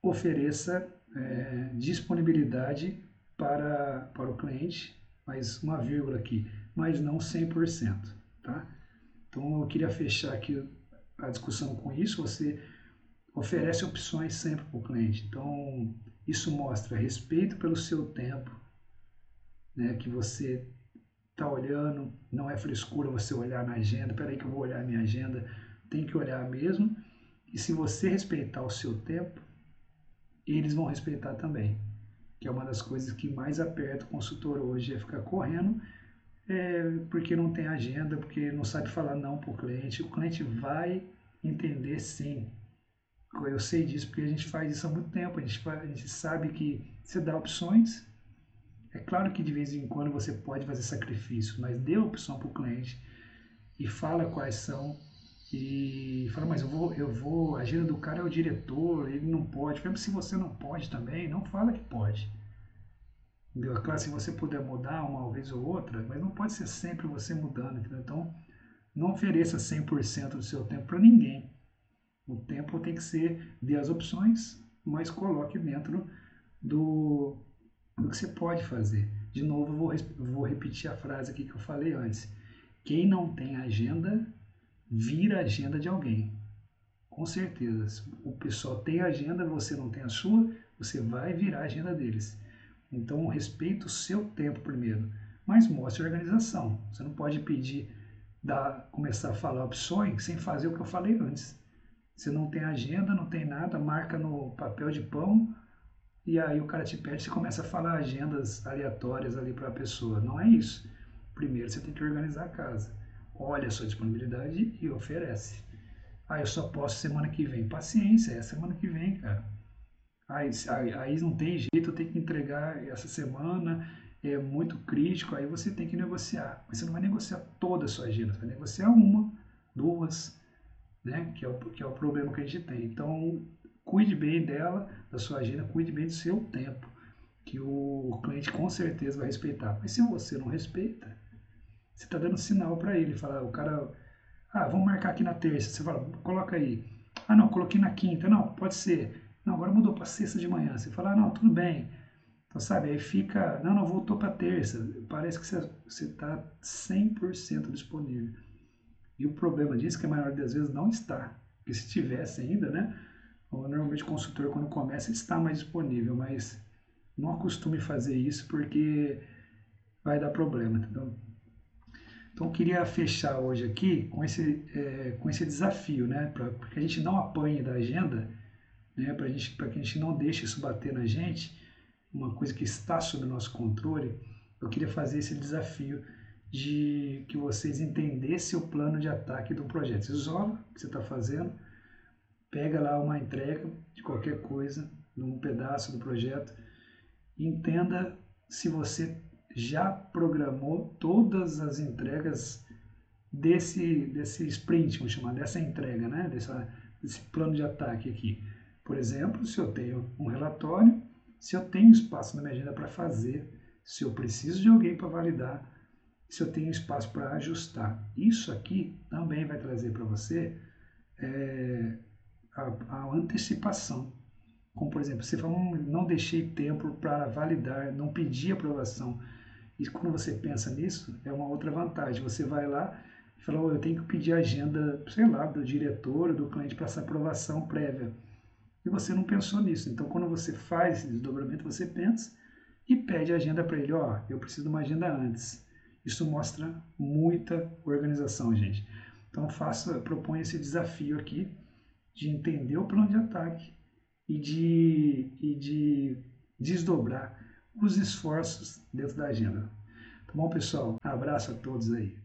[0.01, 3.03] Ofereça é, disponibilidade
[3.37, 7.97] para, para o cliente, mais uma vírgula aqui, mas não 100%,
[8.43, 8.67] tá?
[9.31, 10.61] Então eu queria fechar aqui
[11.17, 12.21] a discussão com isso.
[12.21, 12.61] Você
[13.33, 15.25] oferece opções sempre para o cliente.
[15.25, 15.95] Então
[16.27, 18.51] isso mostra respeito pelo seu tempo,
[19.75, 20.67] né, que você
[21.31, 24.99] está olhando, não é frescura você olhar na agenda, peraí que eu vou olhar minha
[24.99, 25.49] agenda,
[25.89, 26.95] tem que olhar mesmo.
[27.53, 29.41] E se você respeitar o seu tempo,
[30.45, 31.79] eles vão respeitar também.
[32.39, 35.81] Que é uma das coisas que mais aperta o consultor hoje, é ficar correndo
[36.51, 40.01] é, porque não tem agenda, porque não sabe falar não para o cliente.
[40.01, 41.03] O cliente vai
[41.43, 42.49] entender sim.
[43.33, 45.39] Eu sei disso porque a gente faz isso há muito tempo.
[45.39, 48.05] A gente, a gente sabe que você dá opções.
[48.93, 52.47] É claro que de vez em quando você pode fazer sacrifício, mas dê opção para
[52.47, 53.01] o cliente
[53.79, 54.99] e fala quais são
[55.53, 59.25] e fala, mas eu vou, eu vou, a agenda do cara é o diretor, ele
[59.25, 59.81] não pode.
[59.81, 62.31] Mesmo se você não pode também, não fala que pode.
[63.55, 63.73] Entendeu?
[63.81, 67.33] Claro, se você puder mudar uma vez ou outra, mas não pode ser sempre você
[67.33, 67.79] mudando.
[67.79, 67.99] Entendeu?
[67.99, 68.33] Então,
[68.95, 71.51] não ofereça 100% do seu tempo para ninguém.
[72.27, 76.09] O tempo tem que ser, dê as opções, mas coloque dentro
[76.61, 77.37] do,
[77.97, 79.11] do que você pode fazer.
[79.31, 82.31] De novo, vou, vou repetir a frase aqui que eu falei antes.
[82.83, 84.25] Quem não tem agenda,
[84.89, 86.39] vira agenda de alguém.
[87.09, 88.03] Com certeza.
[88.23, 92.39] O pessoal tem agenda, você não tem a sua, você vai virar a agenda deles.
[92.91, 95.09] Então, respeite o seu tempo primeiro,
[95.45, 96.77] mas mostre organização.
[96.91, 97.89] Você não pode pedir,
[98.43, 101.57] dar, começar a falar opções sem fazer o que eu falei antes.
[102.15, 105.55] Você não tem agenda, não tem nada, marca no papel de pão
[106.25, 109.71] e aí o cara te pede, você começa a falar agendas aleatórias ali para a
[109.71, 110.19] pessoa.
[110.19, 110.87] Não é isso.
[111.33, 112.93] Primeiro você tem que organizar a casa.
[113.33, 115.63] Olha a sua disponibilidade e oferece.
[116.27, 117.67] Ah, eu só posso semana que vem.
[117.67, 119.60] Paciência, é semana que vem, cara
[120.35, 123.87] aí, aí não tem jeito, eu tenho que entregar essa semana,
[124.23, 126.63] é muito crítico, aí você tem que negociar.
[126.67, 129.31] Mas você não vai negociar toda a sua agenda, você vai negociar uma,
[129.75, 130.39] duas,
[131.03, 131.31] né?
[131.35, 132.85] Que é o, que é o problema que a gente tem.
[132.85, 133.45] Então,
[133.83, 136.87] cuide bem dela, da sua agenda, cuide bem do seu tempo,
[137.45, 139.77] que o cliente com certeza vai respeitar.
[139.81, 141.07] Mas se você não respeita,
[141.95, 143.91] você está dando sinal para ele, fala, o cara,
[144.53, 146.85] ah, vamos marcar aqui na terça, você fala, coloca aí,
[147.27, 148.29] Ah, não, coloquei na quinta.
[148.29, 149.20] Não, pode ser.
[149.45, 150.77] Não, agora mudou para sexta de manhã.
[150.77, 151.89] Você fala, ah, não, tudo bem.
[152.47, 154.87] Então, sabe, aí fica, não, não, voltou para terça.
[155.09, 158.33] Parece que você está 100% disponível.
[159.17, 161.39] E o problema disso é que a maioria das vezes não está.
[161.57, 162.95] Porque se tivesse ainda, né?
[163.51, 166.59] Normalmente o consultor, quando começa, está mais disponível, mas
[167.17, 169.21] não acostume fazer isso porque
[170.03, 171.13] vai dar problema, entendeu?
[172.33, 176.27] Então eu queria fechar hoje aqui com esse, é, com esse desafio, né?
[176.27, 178.29] Para que a gente não apanhe da agenda,
[178.95, 179.13] né?
[179.13, 179.27] Para
[179.69, 181.59] que a gente não deixe isso bater na gente,
[182.13, 184.19] uma coisa que está sob nosso controle,
[184.61, 186.03] eu queria fazer esse desafio
[186.51, 190.05] de que vocês entendessem o plano de ataque do projeto.
[190.05, 191.53] Você isola o que você está fazendo,
[192.51, 196.53] pega lá uma entrega de qualquer coisa, num pedaço do projeto,
[197.37, 198.17] entenda
[198.49, 199.21] se você
[199.55, 202.65] já programou todas as entregas
[203.31, 206.29] desse, desse sprint, vamos chamar, dessa entrega, né?
[206.29, 206.67] Dessa,
[207.01, 208.43] desse plano de ataque aqui.
[208.83, 211.01] Por exemplo, se eu tenho um relatório,
[211.39, 213.49] se eu tenho espaço na minha agenda para fazer,
[213.83, 215.71] se eu preciso de alguém para validar,
[216.29, 218.09] se eu tenho espaço para ajustar.
[218.15, 220.57] Isso aqui também vai trazer para você
[221.19, 221.97] é,
[222.55, 224.13] a, a, antecipação.
[224.73, 229.19] Como, por exemplo, você fala, hum, não deixei tempo para validar, não pedi aprovação.
[229.77, 232.23] E quando você pensa nisso, é uma outra vantagem.
[232.23, 232.97] Você vai lá
[233.37, 236.85] e fala, oh, eu tenho que pedir agenda, sei lá, do diretor, do cliente para
[236.85, 238.13] essa aprovação prévia.
[238.85, 239.89] E você não pensou nisso.
[239.89, 242.35] Então, quando você faz esse desdobramento, você pensa
[242.87, 243.93] e pede agenda para ele.
[243.93, 245.65] Ó, oh, eu preciso de uma agenda antes.
[246.05, 248.87] Isso mostra muita organização, gente.
[249.29, 251.49] Então, faça, proponha esse desafio aqui
[252.13, 253.73] de entender o plano de ataque
[254.27, 256.17] e de, e de
[256.59, 257.39] desdobrar
[257.75, 259.71] os esforços dentro da agenda.
[260.27, 260.99] Tá bom, pessoal?
[261.03, 262.20] Abraço a todos aí.